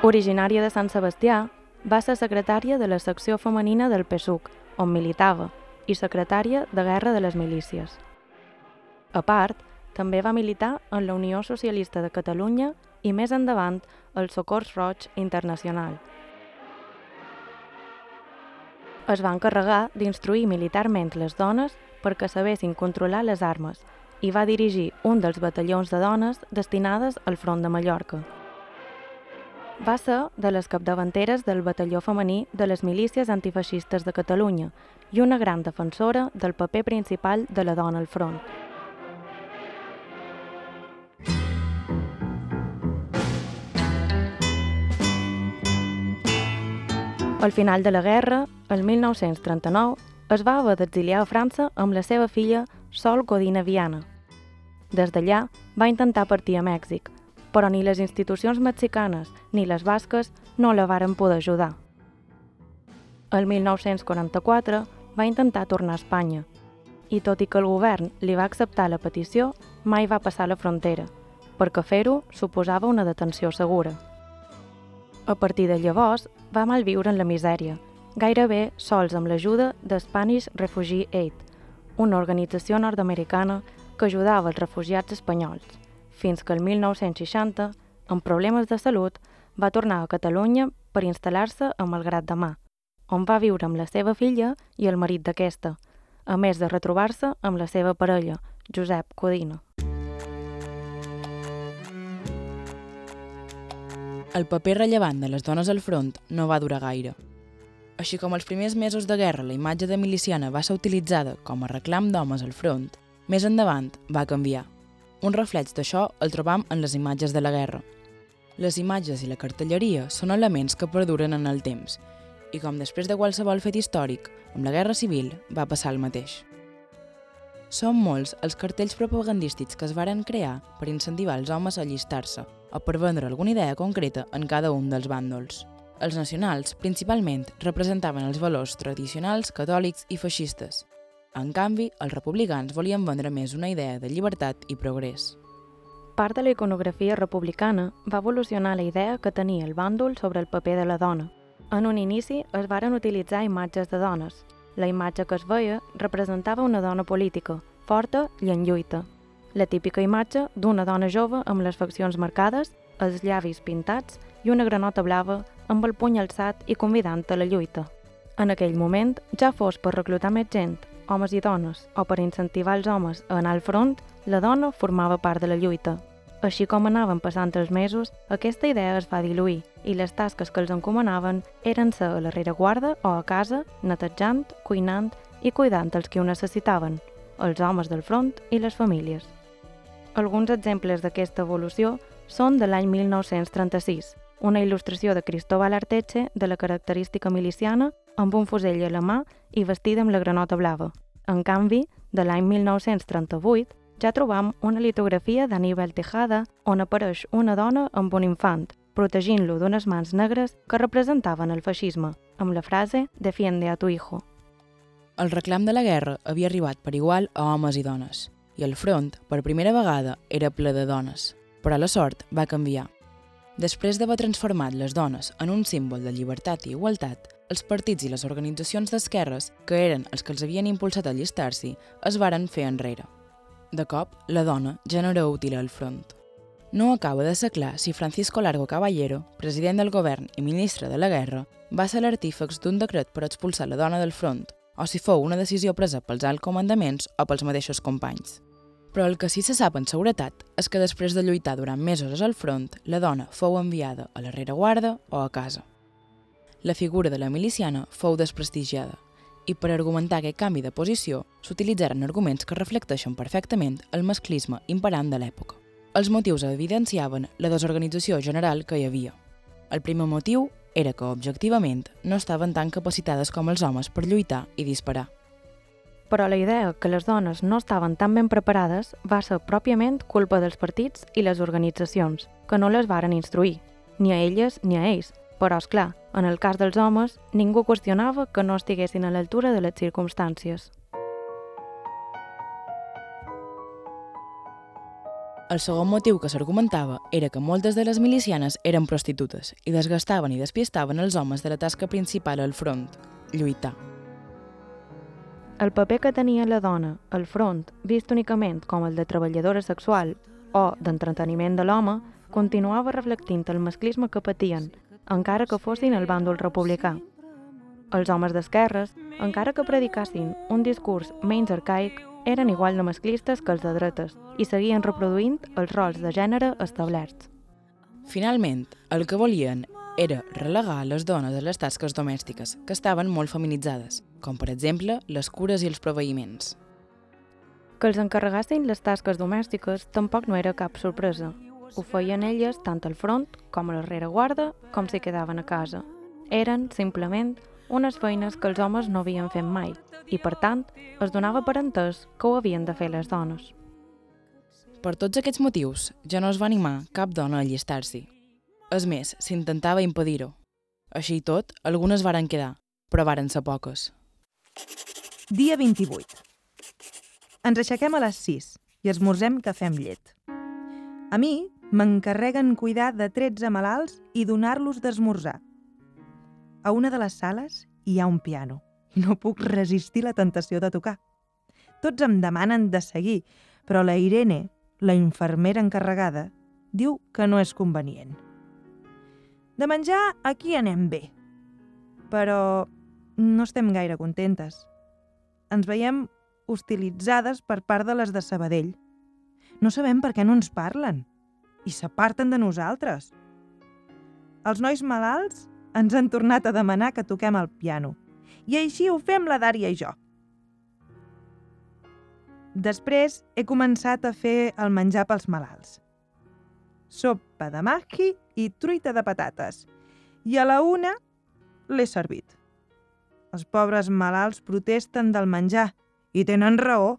Originària 0.00 0.64
de 0.64 0.72
Sant 0.72 0.88
Sebastià, 0.88 1.50
va 1.84 2.00
ser 2.02 2.16
secretària 2.16 2.78
de 2.78 2.88
la 2.88 2.98
secció 2.98 3.38
femenina 3.38 3.88
del 3.88 4.04
PSUC, 4.04 4.50
on 4.78 4.92
militava, 4.92 5.50
i 5.86 5.94
secretària 5.94 6.66
de 6.72 6.84
Guerra 6.84 7.12
de 7.12 7.20
les 7.20 7.36
Milícies. 7.36 7.98
A 9.12 9.22
part, 9.22 9.56
també 9.94 10.20
va 10.22 10.32
militar 10.32 10.78
en 10.90 11.06
la 11.06 11.14
Unió 11.14 11.42
Socialista 11.42 12.02
de 12.02 12.10
Catalunya 12.10 12.72
i 13.02 13.12
més 13.12 13.32
endavant 13.32 13.80
el 14.14 14.28
Socors 14.30 14.74
Roig 14.76 15.08
Internacional. 15.16 15.98
Es 19.08 19.22
va 19.24 19.32
encarregar 19.32 19.88
d'instruir 19.94 20.46
militarment 20.46 21.14
les 21.16 21.36
dones 21.38 21.76
perquè 22.02 22.28
sabessin 22.28 22.74
controlar 22.74 23.24
les 23.24 23.42
armes 23.42 23.80
i 24.20 24.30
va 24.34 24.44
dirigir 24.44 24.90
un 25.02 25.22
dels 25.24 25.40
batallons 25.40 25.90
de 25.90 26.02
dones 26.02 26.42
destinades 26.50 27.18
al 27.24 27.38
front 27.38 27.62
de 27.62 27.70
Mallorca. 27.72 28.20
Va 29.86 29.96
ser 29.96 30.26
de 30.36 30.50
les 30.50 30.66
capdavanteres 30.68 31.44
del 31.46 31.62
batalló 31.62 32.00
femení 32.02 32.46
de 32.52 32.66
les 32.66 32.82
milícies 32.82 33.28
antifeixistes 33.30 34.04
de 34.04 34.12
Catalunya 34.12 34.72
i 35.12 35.20
una 35.22 35.38
gran 35.38 35.62
defensora 35.62 36.30
del 36.34 36.52
paper 36.52 36.82
principal 36.84 37.46
de 37.48 37.64
la 37.64 37.76
dona 37.78 37.98
al 37.98 38.08
front. 38.08 38.40
Al 47.40 47.52
final 47.52 47.84
de 47.84 47.92
la 47.92 48.02
guerra, 48.02 48.46
el 48.68 48.82
1939, 48.82 49.94
es 50.34 50.42
va 50.44 50.58
haver 50.58 50.74
d'exiliar 50.76 51.22
a 51.22 51.26
França 51.26 51.68
amb 51.76 51.94
la 51.94 52.02
seva 52.02 52.26
filla 52.26 52.64
Sol 52.90 53.22
Codina 53.24 53.62
Viana. 53.62 54.02
Des 54.90 55.14
d'allà 55.14 55.46
va 55.78 55.88
intentar 55.88 56.26
partir 56.26 56.58
a 56.58 56.64
Mèxic, 56.66 57.12
però 57.52 57.70
ni 57.70 57.82
les 57.82 58.00
institucions 58.00 58.60
mexicanes 58.60 59.30
ni 59.52 59.66
les 59.66 59.84
basques 59.84 60.32
no 60.56 60.72
la 60.74 60.86
varen 60.86 61.14
poder 61.14 61.38
ajudar. 61.38 61.74
El 63.30 63.46
1944 63.46 64.84
va 65.18 65.26
intentar 65.26 65.66
tornar 65.66 65.96
a 65.96 66.00
Espanya 66.00 66.44
i 67.10 67.20
tot 67.20 67.40
i 67.40 67.46
que 67.46 67.58
el 67.58 67.66
govern 67.66 68.10
li 68.20 68.34
va 68.36 68.44
acceptar 68.44 68.88
la 68.90 68.98
petició, 69.00 69.54
mai 69.84 70.06
va 70.06 70.20
passar 70.20 70.48
la 70.48 70.56
frontera, 70.60 71.06
perquè 71.58 71.82
fer-ho 71.82 72.22
suposava 72.30 72.86
una 72.86 73.04
detenció 73.04 73.50
segura. 73.52 73.94
A 75.26 75.34
partir 75.34 75.68
de 75.68 75.78
llavors, 75.78 76.28
va 76.54 76.66
malviure 76.66 77.10
en 77.10 77.18
la 77.18 77.24
misèria, 77.24 77.78
gairebé 78.16 78.72
sols 78.76 79.14
amb 79.14 79.28
l'ajuda 79.28 79.74
de 79.82 79.98
Spanish 80.00 80.48
Refugee 80.54 81.08
Aid, 81.12 81.32
una 81.96 82.16
organització 82.16 82.78
nord-americana 82.78 83.62
que 83.98 84.06
ajudava 84.06 84.52
els 84.52 84.60
refugiats 84.60 85.12
espanyols, 85.12 85.64
fins 86.18 86.42
que 86.42 86.52
el 86.52 86.60
1960, 86.66 87.70
amb 88.10 88.24
problemes 88.26 88.66
de 88.66 88.78
salut, 88.82 89.18
va 89.54 89.70
tornar 89.70 90.02
a 90.02 90.10
Catalunya 90.10 90.68
per 90.92 91.06
instal·lar-se 91.06 91.70
a 91.70 91.86
Malgrat 91.86 92.26
de 92.26 92.34
Mar, 92.34 92.56
on 93.08 93.24
va 93.24 93.38
viure 93.38 93.64
amb 93.66 93.78
la 93.78 93.86
seva 93.86 94.14
filla 94.18 94.54
i 94.76 94.90
el 94.90 94.98
marit 95.00 95.22
d'aquesta, 95.24 95.76
a 96.26 96.36
més 96.36 96.58
de 96.60 96.68
retrobar-se 96.68 97.32
amb 97.40 97.56
la 97.56 97.66
seva 97.70 97.94
parella, 97.94 98.36
Josep 98.74 99.14
Codina. 99.14 99.62
El 104.36 104.44
paper 104.46 104.76
rellevant 104.82 105.22
de 105.22 105.30
les 105.32 105.42
dones 105.42 105.70
al 105.72 105.80
front 105.80 106.12
no 106.28 106.46
va 106.50 106.60
durar 106.60 106.82
gaire. 106.84 107.14
Així 107.98 108.18
com 108.20 108.36
els 108.36 108.44
primers 108.46 108.76
mesos 108.78 109.08
de 109.08 109.16
guerra 109.18 109.42
la 109.42 109.56
imatge 109.56 109.88
de 109.90 109.96
miliciana 109.96 110.52
va 110.54 110.62
ser 110.62 110.76
utilitzada 110.76 111.38
com 111.42 111.64
a 111.64 111.70
reclam 111.72 112.12
d'homes 112.12 112.44
al 112.44 112.52
front, 112.52 112.90
més 113.26 113.48
endavant 113.48 113.88
va 114.14 114.28
canviar. 114.28 114.66
Un 115.18 115.34
reflex 115.34 115.74
d'això 115.74 116.04
el 116.22 116.30
trobam 116.30 116.62
en 116.70 116.78
les 116.78 116.92
imatges 116.94 117.32
de 117.34 117.40
la 117.42 117.50
guerra. 117.50 117.80
Les 118.62 118.76
imatges 118.78 119.24
i 119.24 119.30
la 119.30 119.38
cartelleria 119.38 120.04
són 120.14 120.30
elements 120.30 120.76
que 120.78 120.86
perduren 120.86 121.32
en 121.34 121.46
el 121.50 121.58
temps, 121.62 121.96
i 122.54 122.60
com 122.62 122.78
després 122.78 123.08
de 123.10 123.16
qualsevol 123.18 123.58
fet 123.64 123.76
històric, 123.80 124.28
amb 124.54 124.64
la 124.66 124.74
Guerra 124.76 124.94
Civil 124.94 125.32
va 125.54 125.66
passar 125.66 125.90
el 125.90 125.98
mateix. 125.98 126.44
Són 127.68 127.98
molts 127.98 128.36
els 128.46 128.54
cartells 128.56 128.94
propagandístics 128.96 129.76
que 129.76 129.88
es 129.88 129.94
varen 129.96 130.22
crear 130.22 130.60
per 130.78 130.88
incentivar 130.88 131.36
els 131.40 131.50
homes 131.50 131.76
a 131.78 131.82
allistar-se 131.82 132.46
o 132.70 132.80
per 132.80 132.96
vendre 133.02 133.26
alguna 133.26 133.52
idea 133.56 133.74
concreta 133.74 134.24
en 134.32 134.46
cada 134.46 134.70
un 134.72 134.86
dels 134.88 135.10
bàndols. 135.10 135.64
Els 136.00 136.14
nacionals, 136.14 136.76
principalment, 136.78 137.42
representaven 137.66 138.22
els 138.22 138.38
valors 138.38 138.76
tradicionals, 138.78 139.50
catòlics 139.50 140.06
i 140.08 140.16
feixistes. 140.16 140.84
En 141.38 141.52
canvi, 141.54 141.84
els 142.02 142.10
republicans 142.16 142.74
volien 142.74 143.04
vendre 143.06 143.30
més 143.30 143.52
una 143.54 143.68
idea 143.70 144.00
de 144.02 144.08
llibertat 144.10 144.64
i 144.72 144.74
progrés. 144.74 145.36
Part 146.18 146.34
de 146.34 146.42
la 146.42 146.50
iconografia 146.50 147.14
republicana 147.14 147.92
va 148.12 148.18
evolucionar 148.18 148.74
la 148.76 148.82
idea 148.82 149.18
que 149.22 149.30
tenia 149.30 149.66
el 149.66 149.76
bàndol 149.78 150.16
sobre 150.18 150.40
el 150.40 150.48
paper 150.50 150.74
de 150.80 150.86
la 150.90 150.96
dona. 150.98 151.28
En 151.70 151.86
un 151.86 151.98
inici 151.98 152.40
es 152.60 152.66
varen 152.66 152.96
utilitzar 152.98 153.44
imatges 153.44 153.86
de 153.92 154.00
dones. 154.02 154.40
La 154.74 154.88
imatge 154.90 155.26
que 155.26 155.38
es 155.38 155.46
veia 155.46 155.78
representava 155.94 156.66
una 156.66 156.80
dona 156.80 157.04
política, 157.04 157.60
forta 157.86 158.26
i 158.40 158.50
en 158.50 158.64
lluita. 158.66 159.04
La 159.54 159.66
típica 159.66 160.02
imatge 160.02 160.48
d'una 160.56 160.84
dona 160.84 161.06
jove 161.06 161.44
amb 161.46 161.62
les 161.62 161.76
faccions 161.76 162.18
marcades, 162.18 162.72
els 162.98 163.22
llavis 163.22 163.60
pintats 163.60 164.18
i 164.42 164.50
una 164.50 164.66
granota 164.66 165.06
blava 165.06 165.44
amb 165.68 165.86
el 165.86 165.94
puny 165.94 166.18
alçat 166.18 166.66
i 166.66 166.74
convidant 166.74 167.22
a 167.30 167.38
la 167.38 167.46
lluita. 167.46 167.86
En 168.38 168.50
aquell 168.50 168.74
moment, 168.74 169.18
ja 169.38 169.52
fos 169.52 169.78
per 169.78 169.94
reclutar 169.94 170.30
més 170.34 170.50
gent, 170.50 170.76
homes 171.08 171.32
i 171.32 171.40
dones, 171.40 171.86
o 171.96 172.04
per 172.04 172.20
incentivar 172.20 172.76
els 172.78 172.86
homes 172.86 173.24
a 173.28 173.38
anar 173.38 173.56
al 173.56 173.64
front, 173.64 173.96
la 174.26 174.40
dona 174.40 174.72
formava 174.72 175.18
part 175.18 175.40
de 175.40 175.48
la 175.48 175.56
lluita. 175.56 175.96
Així 176.42 176.68
com 176.70 176.86
anaven 176.86 177.18
passant 177.18 177.50
els 177.58 177.72
mesos, 177.74 178.12
aquesta 178.30 178.68
idea 178.70 178.98
es 178.98 179.08
va 179.10 179.24
diluir 179.24 179.62
i 179.82 179.94
les 179.98 180.12
tasques 180.14 180.52
que 180.52 180.60
els 180.62 180.70
encomanaven 180.70 181.42
eren 181.64 181.90
ser 181.92 182.12
a 182.12 182.20
la 182.22 182.30
rereguarda 182.30 182.94
o 183.02 183.16
a 183.16 183.24
casa, 183.26 183.64
netejant, 183.82 184.44
cuinant 184.62 185.10
i 185.42 185.50
cuidant 185.50 185.90
els 185.98 186.08
que 186.08 186.20
ho 186.20 186.26
necessitaven, 186.28 187.00
els 187.42 187.60
homes 187.60 187.90
del 187.90 188.04
front 188.06 188.32
i 188.50 188.62
les 188.62 188.78
famílies. 188.78 189.26
Alguns 190.14 190.50
exemples 190.50 191.02
d'aquesta 191.02 191.42
evolució 191.42 191.96
són 192.28 192.58
de 192.58 192.68
l'any 192.70 192.86
1936, 192.86 194.14
una 194.40 194.62
il·lustració 194.62 195.14
de 195.14 195.24
Cristóbal 195.26 195.74
Arteche 195.74 196.28
de 196.34 196.46
la 196.46 196.56
característica 196.56 197.30
miliciana 197.30 197.92
amb 198.18 198.34
un 198.34 198.46
fusell 198.50 198.82
a 198.82 198.90
la 198.90 199.00
mà 199.00 199.22
i 199.54 199.64
vestida 199.64 200.02
amb 200.02 200.12
la 200.12 200.20
granota 200.20 200.58
blava. 200.58 200.90
En 201.30 201.44
canvi, 201.46 201.84
de 202.12 202.24
l'any 202.24 202.44
1938, 202.44 203.76
ja 204.02 204.12
trobam 204.12 204.52
una 204.62 204.80
litografia 204.80 205.46
d'Aníbal 205.46 205.94
Tejada 205.94 206.44
on 206.64 206.82
apareix 206.82 207.26
una 207.32 207.56
dona 207.56 207.88
amb 207.92 208.14
un 208.14 208.26
infant, 208.26 208.66
protegint-lo 208.94 209.58
d'unes 209.58 209.86
mans 209.86 210.14
negres 210.14 210.56
que 210.68 210.78
representaven 210.78 211.54
el 211.54 211.62
feixisme, 211.62 212.12
amb 212.38 212.54
la 212.54 212.62
frase 212.62 213.06
«Defiende 213.14 213.70
a 213.70 213.76
tu 213.76 213.88
hijo». 213.88 214.22
El 215.18 215.30
reclam 215.30 215.64
de 215.66 215.74
la 215.74 215.82
guerra 215.82 216.18
havia 216.24 216.46
arribat 216.46 216.78
per 216.82 216.94
igual 216.94 217.30
a 217.34 217.48
homes 217.54 217.76
i 217.76 217.82
dones, 217.82 218.28
i 218.56 218.62
el 218.66 218.76
front, 218.76 219.16
per 219.28 219.42
primera 219.42 219.72
vegada, 219.74 220.18
era 220.30 220.50
ple 220.50 220.72
de 220.72 220.86
dones. 220.86 221.34
Però 221.62 221.78
la 221.78 221.88
sort 221.90 222.22
va 222.34 222.46
canviar. 222.46 222.86
Després 223.58 223.98
d'haver 223.98 224.18
transformat 224.20 224.74
les 224.78 224.94
dones 224.94 225.32
en 225.42 225.50
un 225.50 225.64
símbol 225.66 226.04
de 226.06 226.12
llibertat 226.14 226.66
i 226.66 226.76
igualtat, 226.76 227.37
els 227.48 227.64
partits 227.64 228.04
i 228.04 228.10
les 228.12 228.24
organitzacions 228.28 228.92
d'esquerres, 228.92 229.52
que 229.66 229.80
eren 229.86 230.06
els 230.12 230.22
que 230.22 230.34
els 230.34 230.44
havien 230.44 230.66
impulsat 230.68 231.06
a 231.06 231.14
allistar-s'hi, 231.14 231.74
es 232.04 232.18
varen 232.20 232.48
fer 232.48 232.68
enrere. 232.68 233.06
De 233.72 233.84
cop, 233.84 234.14
la 234.28 234.44
dona 234.44 234.78
ja 234.88 235.02
no 235.02 235.10
era 235.12 235.26
útil 235.28 235.56
al 235.56 235.68
front. 235.68 236.04
No 236.72 236.92
acaba 236.92 237.24
de 237.24 237.34
ser 237.34 237.50
clar 237.50 237.78
si 237.78 237.94
Francisco 237.94 238.42
Largo 238.42 238.66
Caballero, 238.66 239.24
president 239.38 239.78
del 239.80 239.90
govern 239.90 240.28
i 240.36 240.42
ministre 240.42 240.88
de 240.88 240.98
la 240.98 241.08
guerra, 241.08 241.46
va 241.72 241.88
ser 241.88 242.02
l'artífex 242.02 242.60
d'un 242.60 242.78
decret 242.78 243.08
per 243.12 243.24
expulsar 243.24 243.68
la 243.68 243.76
dona 243.80 244.00
del 244.00 244.12
front 244.12 244.44
o 244.78 244.86
si 244.86 245.00
fou 245.02 245.24
una 245.24 245.36
decisió 245.36 245.74
presa 245.74 246.00
pels 246.00 246.24
alts 246.24 246.44
comandaments 246.44 247.08
o 247.18 247.26
pels 247.26 247.42
mateixos 247.44 247.80
companys. 247.82 248.38
Però 248.94 249.08
el 249.08 249.18
que 249.18 249.28
sí 249.28 249.42
se 249.42 249.56
sap 249.58 249.76
en 249.76 249.88
seguretat 249.90 250.44
és 250.56 250.68
que 250.70 250.80
després 250.80 251.16
de 251.16 251.24
lluitar 251.26 251.56
durant 251.58 251.80
mesos 251.82 252.22
al 252.22 252.34
front, 252.34 252.70
la 252.84 253.02
dona 253.02 253.26
fou 253.32 253.58
enviada 253.58 254.08
a 254.14 254.22
la 254.22 254.32
rereguarda 254.32 254.96
o 255.10 255.20
a 255.20 255.28
casa. 255.34 255.66
La 256.68 256.74
figura 256.74 257.08
de 257.08 257.16
la 257.16 257.30
miliciana 257.30 257.86
fou 257.88 258.18
desprestigiada 258.20 258.98
i 259.48 259.54
per 259.56 259.70
argumentar 259.72 260.18
aquest 260.18 260.36
canvi 260.36 260.60
de 260.60 260.68
posició 260.68 261.22
s'utilitzaren 261.40 262.04
arguments 262.04 262.44
que 262.44 262.58
reflecteixen 262.58 263.14
perfectament 263.16 263.78
el 263.96 264.02
masclisme 264.04 264.58
imperant 264.74 265.08
de 265.08 265.16
l'època. 265.22 265.56
Els 265.96 266.10
motius 266.12 266.42
evidenciaven 266.44 267.24
la 267.38 267.48
desorganització 267.48 268.18
general 268.20 268.66
que 268.68 268.76
hi 268.76 268.84
havia. 268.84 269.14
El 269.72 269.80
primer 269.80 270.04
motiu 270.10 270.50
era 270.74 270.92
que, 270.92 271.06
objectivament, 271.08 271.86
no 272.04 272.18
estaven 272.20 272.52
tan 272.52 272.68
capacitades 272.68 273.32
com 273.32 273.48
els 273.48 273.64
homes 273.64 273.88
per 273.88 274.04
lluitar 274.04 274.42
i 274.56 274.66
disparar. 274.68 275.06
Però 276.12 276.26
la 276.28 276.36
idea 276.36 276.74
que 276.74 276.90
les 276.92 277.06
dones 277.08 277.40
no 277.42 277.56
estaven 277.56 277.96
tan 277.96 278.12
ben 278.12 278.28
preparades 278.28 278.92
va 279.08 279.22
ser 279.22 279.40
pròpiament 279.40 280.02
culpa 280.04 280.42
dels 280.44 280.60
partits 280.60 281.08
i 281.14 281.24
les 281.24 281.40
organitzacions, 281.40 282.28
que 282.44 282.60
no 282.60 282.68
les 282.68 282.92
varen 282.92 283.16
instruir, 283.16 283.56
ni 283.98 284.12
a 284.12 284.20
elles 284.20 284.60
ni 284.62 284.76
a 284.76 284.84
ells. 284.90 285.14
Però, 285.38 285.56
és 285.56 285.68
clar, 285.70 285.94
en 286.18 286.24
el 286.24 286.38
cas 286.38 286.58
dels 286.58 286.76
homes, 286.76 287.18
ningú 287.32 287.64
qüestionava 287.64 288.26
que 288.32 288.42
no 288.42 288.56
estiguessin 288.58 289.04
a 289.04 289.10
l'altura 289.14 289.52
de 289.52 289.62
les 289.62 289.74
circumstàncies. 289.74 290.70
El 295.48 295.62
segon 295.64 295.88
motiu 295.88 296.18
que 296.20 296.28
s'argumentava 296.28 296.98
era 297.10 297.30
que 297.32 297.40
moltes 297.40 297.74
de 297.74 297.86
les 297.88 298.00
milicianes 298.04 298.58
eren 298.68 298.84
prostitutes 298.86 299.54
i 299.64 299.72
desgastaven 299.72 300.34
i 300.34 300.40
despistaven 300.40 301.00
els 301.00 301.16
homes 301.16 301.42
de 301.42 301.54
la 301.54 301.56
tasca 301.56 301.88
principal 301.88 302.40
al 302.44 302.52
front, 302.52 302.84
lluitar. 303.32 303.72
El 305.58 305.72
paper 305.72 306.00
que 306.00 306.12
tenia 306.12 306.44
la 306.46 306.60
dona 306.60 306.98
al 307.10 307.24
front, 307.26 307.64
vist 307.82 308.12
únicament 308.12 308.60
com 308.66 308.84
el 308.84 308.94
de 308.94 309.06
treballadora 309.08 309.62
sexual 309.64 310.18
o 310.52 310.74
d'entreteniment 310.78 311.56
de 311.56 311.64
l'home, 311.64 311.96
continuava 312.30 312.92
reflectint 312.92 313.48
el 313.48 313.58
masclisme 313.58 314.10
que 314.12 314.20
patien, 314.20 314.68
encara 315.10 315.46
que 315.46 315.58
fossin 315.58 315.94
el 315.94 316.06
bàndol 316.06 316.38
republicà. 316.38 316.96
Els 317.96 318.10
homes 318.12 318.34
d'esquerres, 318.36 318.92
encara 319.24 319.54
que 319.56 319.64
predicassin 319.64 320.34
un 320.52 320.62
discurs 320.62 321.14
menys 321.22 321.50
arcaic, 321.50 322.02
eren 322.28 322.50
igual 322.50 322.76
de 322.76 322.84
masclistes 322.84 323.40
que 323.40 323.54
els 323.54 323.64
de 323.64 323.72
dretes 323.72 324.14
i 324.36 324.44
seguien 324.44 324.84
reproduint 324.84 325.38
els 325.56 325.72
rols 325.72 325.98
de 326.02 326.12
gènere 326.12 326.52
establerts. 326.60 327.30
Finalment, 328.08 328.66
el 328.90 329.06
que 329.06 329.16
volien 329.16 329.64
era 329.98 330.22
relegar 330.32 330.84
les 330.86 331.04
dones 331.04 331.34
a 331.34 331.42
les 331.42 331.58
tasques 331.58 331.96
domèstiques, 331.96 332.54
que 332.66 332.76
estaven 332.76 333.08
molt 333.10 333.32
feminitzades, 333.32 334.02
com 334.20 334.36
per 334.38 334.52
exemple 334.52 335.00
les 335.08 335.28
cures 335.28 335.64
i 335.64 335.68
els 335.72 335.80
proveïments. 335.80 336.54
Que 337.80 337.90
els 337.90 337.98
encarregassin 337.98 338.66
les 338.66 338.80
tasques 338.84 339.18
domèstiques 339.18 339.88
tampoc 339.94 340.28
no 340.28 340.36
era 340.36 340.54
cap 340.54 340.78
sorpresa. 340.78 341.32
Ho 341.76 341.82
feien 341.82 342.22
elles 342.22 342.58
tant 342.64 342.80
al 342.86 342.94
front 342.94 343.28
com 343.52 343.70
a 343.70 343.78
la 343.78 343.84
rereguarda, 343.84 344.52
com 344.72 344.88
si 344.88 345.00
quedaven 345.00 345.42
a 345.42 345.46
casa. 345.46 345.84
Eren, 346.30 346.68
simplement, 346.72 347.36
unes 347.68 347.98
feines 348.00 348.36
que 348.36 348.48
els 348.48 348.58
homes 348.58 348.88
no 348.88 349.04
havien 349.04 349.28
fet 349.32 349.44
mai 349.44 349.74
i, 350.08 350.18
per 350.18 350.36
tant, 350.40 350.64
es 351.00 351.12
donava 351.12 351.42
per 351.44 351.58
entès 351.60 352.06
que 352.18 352.28
ho 352.28 352.38
havien 352.38 352.64
de 352.64 352.74
fer 352.74 352.90
les 352.92 353.08
dones. 353.08 353.52
Per 354.82 354.94
tots 354.94 355.18
aquests 355.18 355.40
motius, 355.42 355.90
ja 356.06 356.20
no 356.22 356.30
es 356.30 356.38
va 356.40 356.46
animar 356.46 356.86
cap 356.94 357.12
dona 357.12 357.40
a 357.40 357.44
allistar-s'hi. 357.44 358.04
És 358.72 358.86
més, 358.86 359.14
s'intentava 359.18 359.82
impedir-ho. 359.82 360.30
Així 360.94 361.18
i 361.18 361.24
tot, 361.24 361.52
algunes 361.68 362.04
varen 362.04 362.28
quedar, 362.28 362.54
però 362.88 363.04
varen 363.04 363.28
ser 363.28 363.42
poques. 363.44 363.90
Dia 365.28 365.58
28. 365.60 366.22
Ens 367.48 367.60
aixequem 367.60 367.94
a 367.94 368.02
les 368.04 368.16
6 368.24 368.54
i 368.84 368.92
esmorzem 368.92 369.40
cafè 369.44 369.68
amb 369.68 369.82
llet. 369.82 370.14
A 371.10 371.18
mi 371.20 371.48
m'encarreguen 371.70 372.54
cuidar 372.56 372.94
de 372.96 373.10
13 373.10 373.50
malalts 373.50 373.98
i 374.14 374.24
donar-los 374.24 374.80
d'esmorzar. 374.80 375.40
A 376.64 376.72
una 376.72 376.90
de 376.90 376.98
les 376.98 377.18
sales 377.18 377.66
hi 377.84 378.00
ha 378.00 378.06
un 378.06 378.20
piano 378.20 378.62
no 378.98 379.16
puc 379.20 379.40
resistir 379.44 380.04
la 380.04 380.14
tentació 380.14 380.60
de 380.60 380.70
tocar. 380.70 380.98
Tots 381.82 382.02
em 382.02 382.18
demanen 382.20 382.70
de 382.70 382.80
seguir, 382.82 383.22
però 383.66 383.84
la 383.84 383.96
Irene, 383.96 384.48
la 384.80 384.94
infermera 384.94 385.62
encarregada, 385.62 386.28
diu 386.72 386.98
que 387.14 387.28
no 387.28 387.38
és 387.38 387.54
convenient. 387.54 388.16
De 389.58 389.66
menjar, 389.66 390.14
aquí 390.22 390.54
anem 390.56 390.88
bé. 390.90 391.08
Però 392.10 392.66
no 393.18 393.44
estem 393.44 393.72
gaire 393.74 393.98
contentes. 393.98 394.62
Ens 395.50 395.66
veiem 395.66 396.06
hostilitzades 396.46 397.42
per 397.42 397.60
part 397.62 397.86
de 397.86 397.96
les 397.98 398.12
de 398.14 398.22
Sabadell. 398.22 398.74
No 399.60 399.70
sabem 399.74 400.00
per 400.00 400.14
què 400.14 400.24
no 400.24 400.36
ens 400.38 400.50
parlen 400.54 401.04
i 401.66 401.72
s'aparten 401.74 402.30
de 402.30 402.38
nosaltres. 402.38 403.12
Els 404.46 404.60
nois 404.64 404.82
malalts 404.82 405.46
ens 405.76 405.94
han 405.94 406.10
tornat 406.10 406.46
a 406.46 406.52
demanar 406.54 406.92
que 406.92 407.06
toquem 407.06 407.36
el 407.36 407.48
piano 407.48 407.94
i 408.48 408.56
així 408.56 408.88
ho 408.88 408.98
fem 408.98 409.26
la 409.28 409.38
Dària 409.40 409.70
i 409.72 409.76
jo. 409.76 409.90
Després 412.58 413.20
he 413.36 413.44
començat 413.46 414.06
a 414.08 414.14
fer 414.16 414.52
el 414.58 414.72
menjar 414.74 415.04
pels 415.06 415.28
malalts. 415.30 415.76
Sopa 416.88 417.50
de 417.52 417.60
maqui 417.62 418.14
i 418.40 418.48
truita 418.50 418.94
de 418.96 419.04
patates. 419.04 419.66
I 420.24 420.40
a 420.40 420.46
la 420.48 420.62
una 420.64 420.94
l'he 421.68 421.86
servit. 421.86 422.34
Els 423.36 423.44
pobres 423.44 423.90
malalts 423.92 424.40
protesten 424.40 425.12
del 425.12 425.28
menjar 425.28 425.68
i 426.16 426.24
tenen 426.24 426.56
raó. 426.58 426.96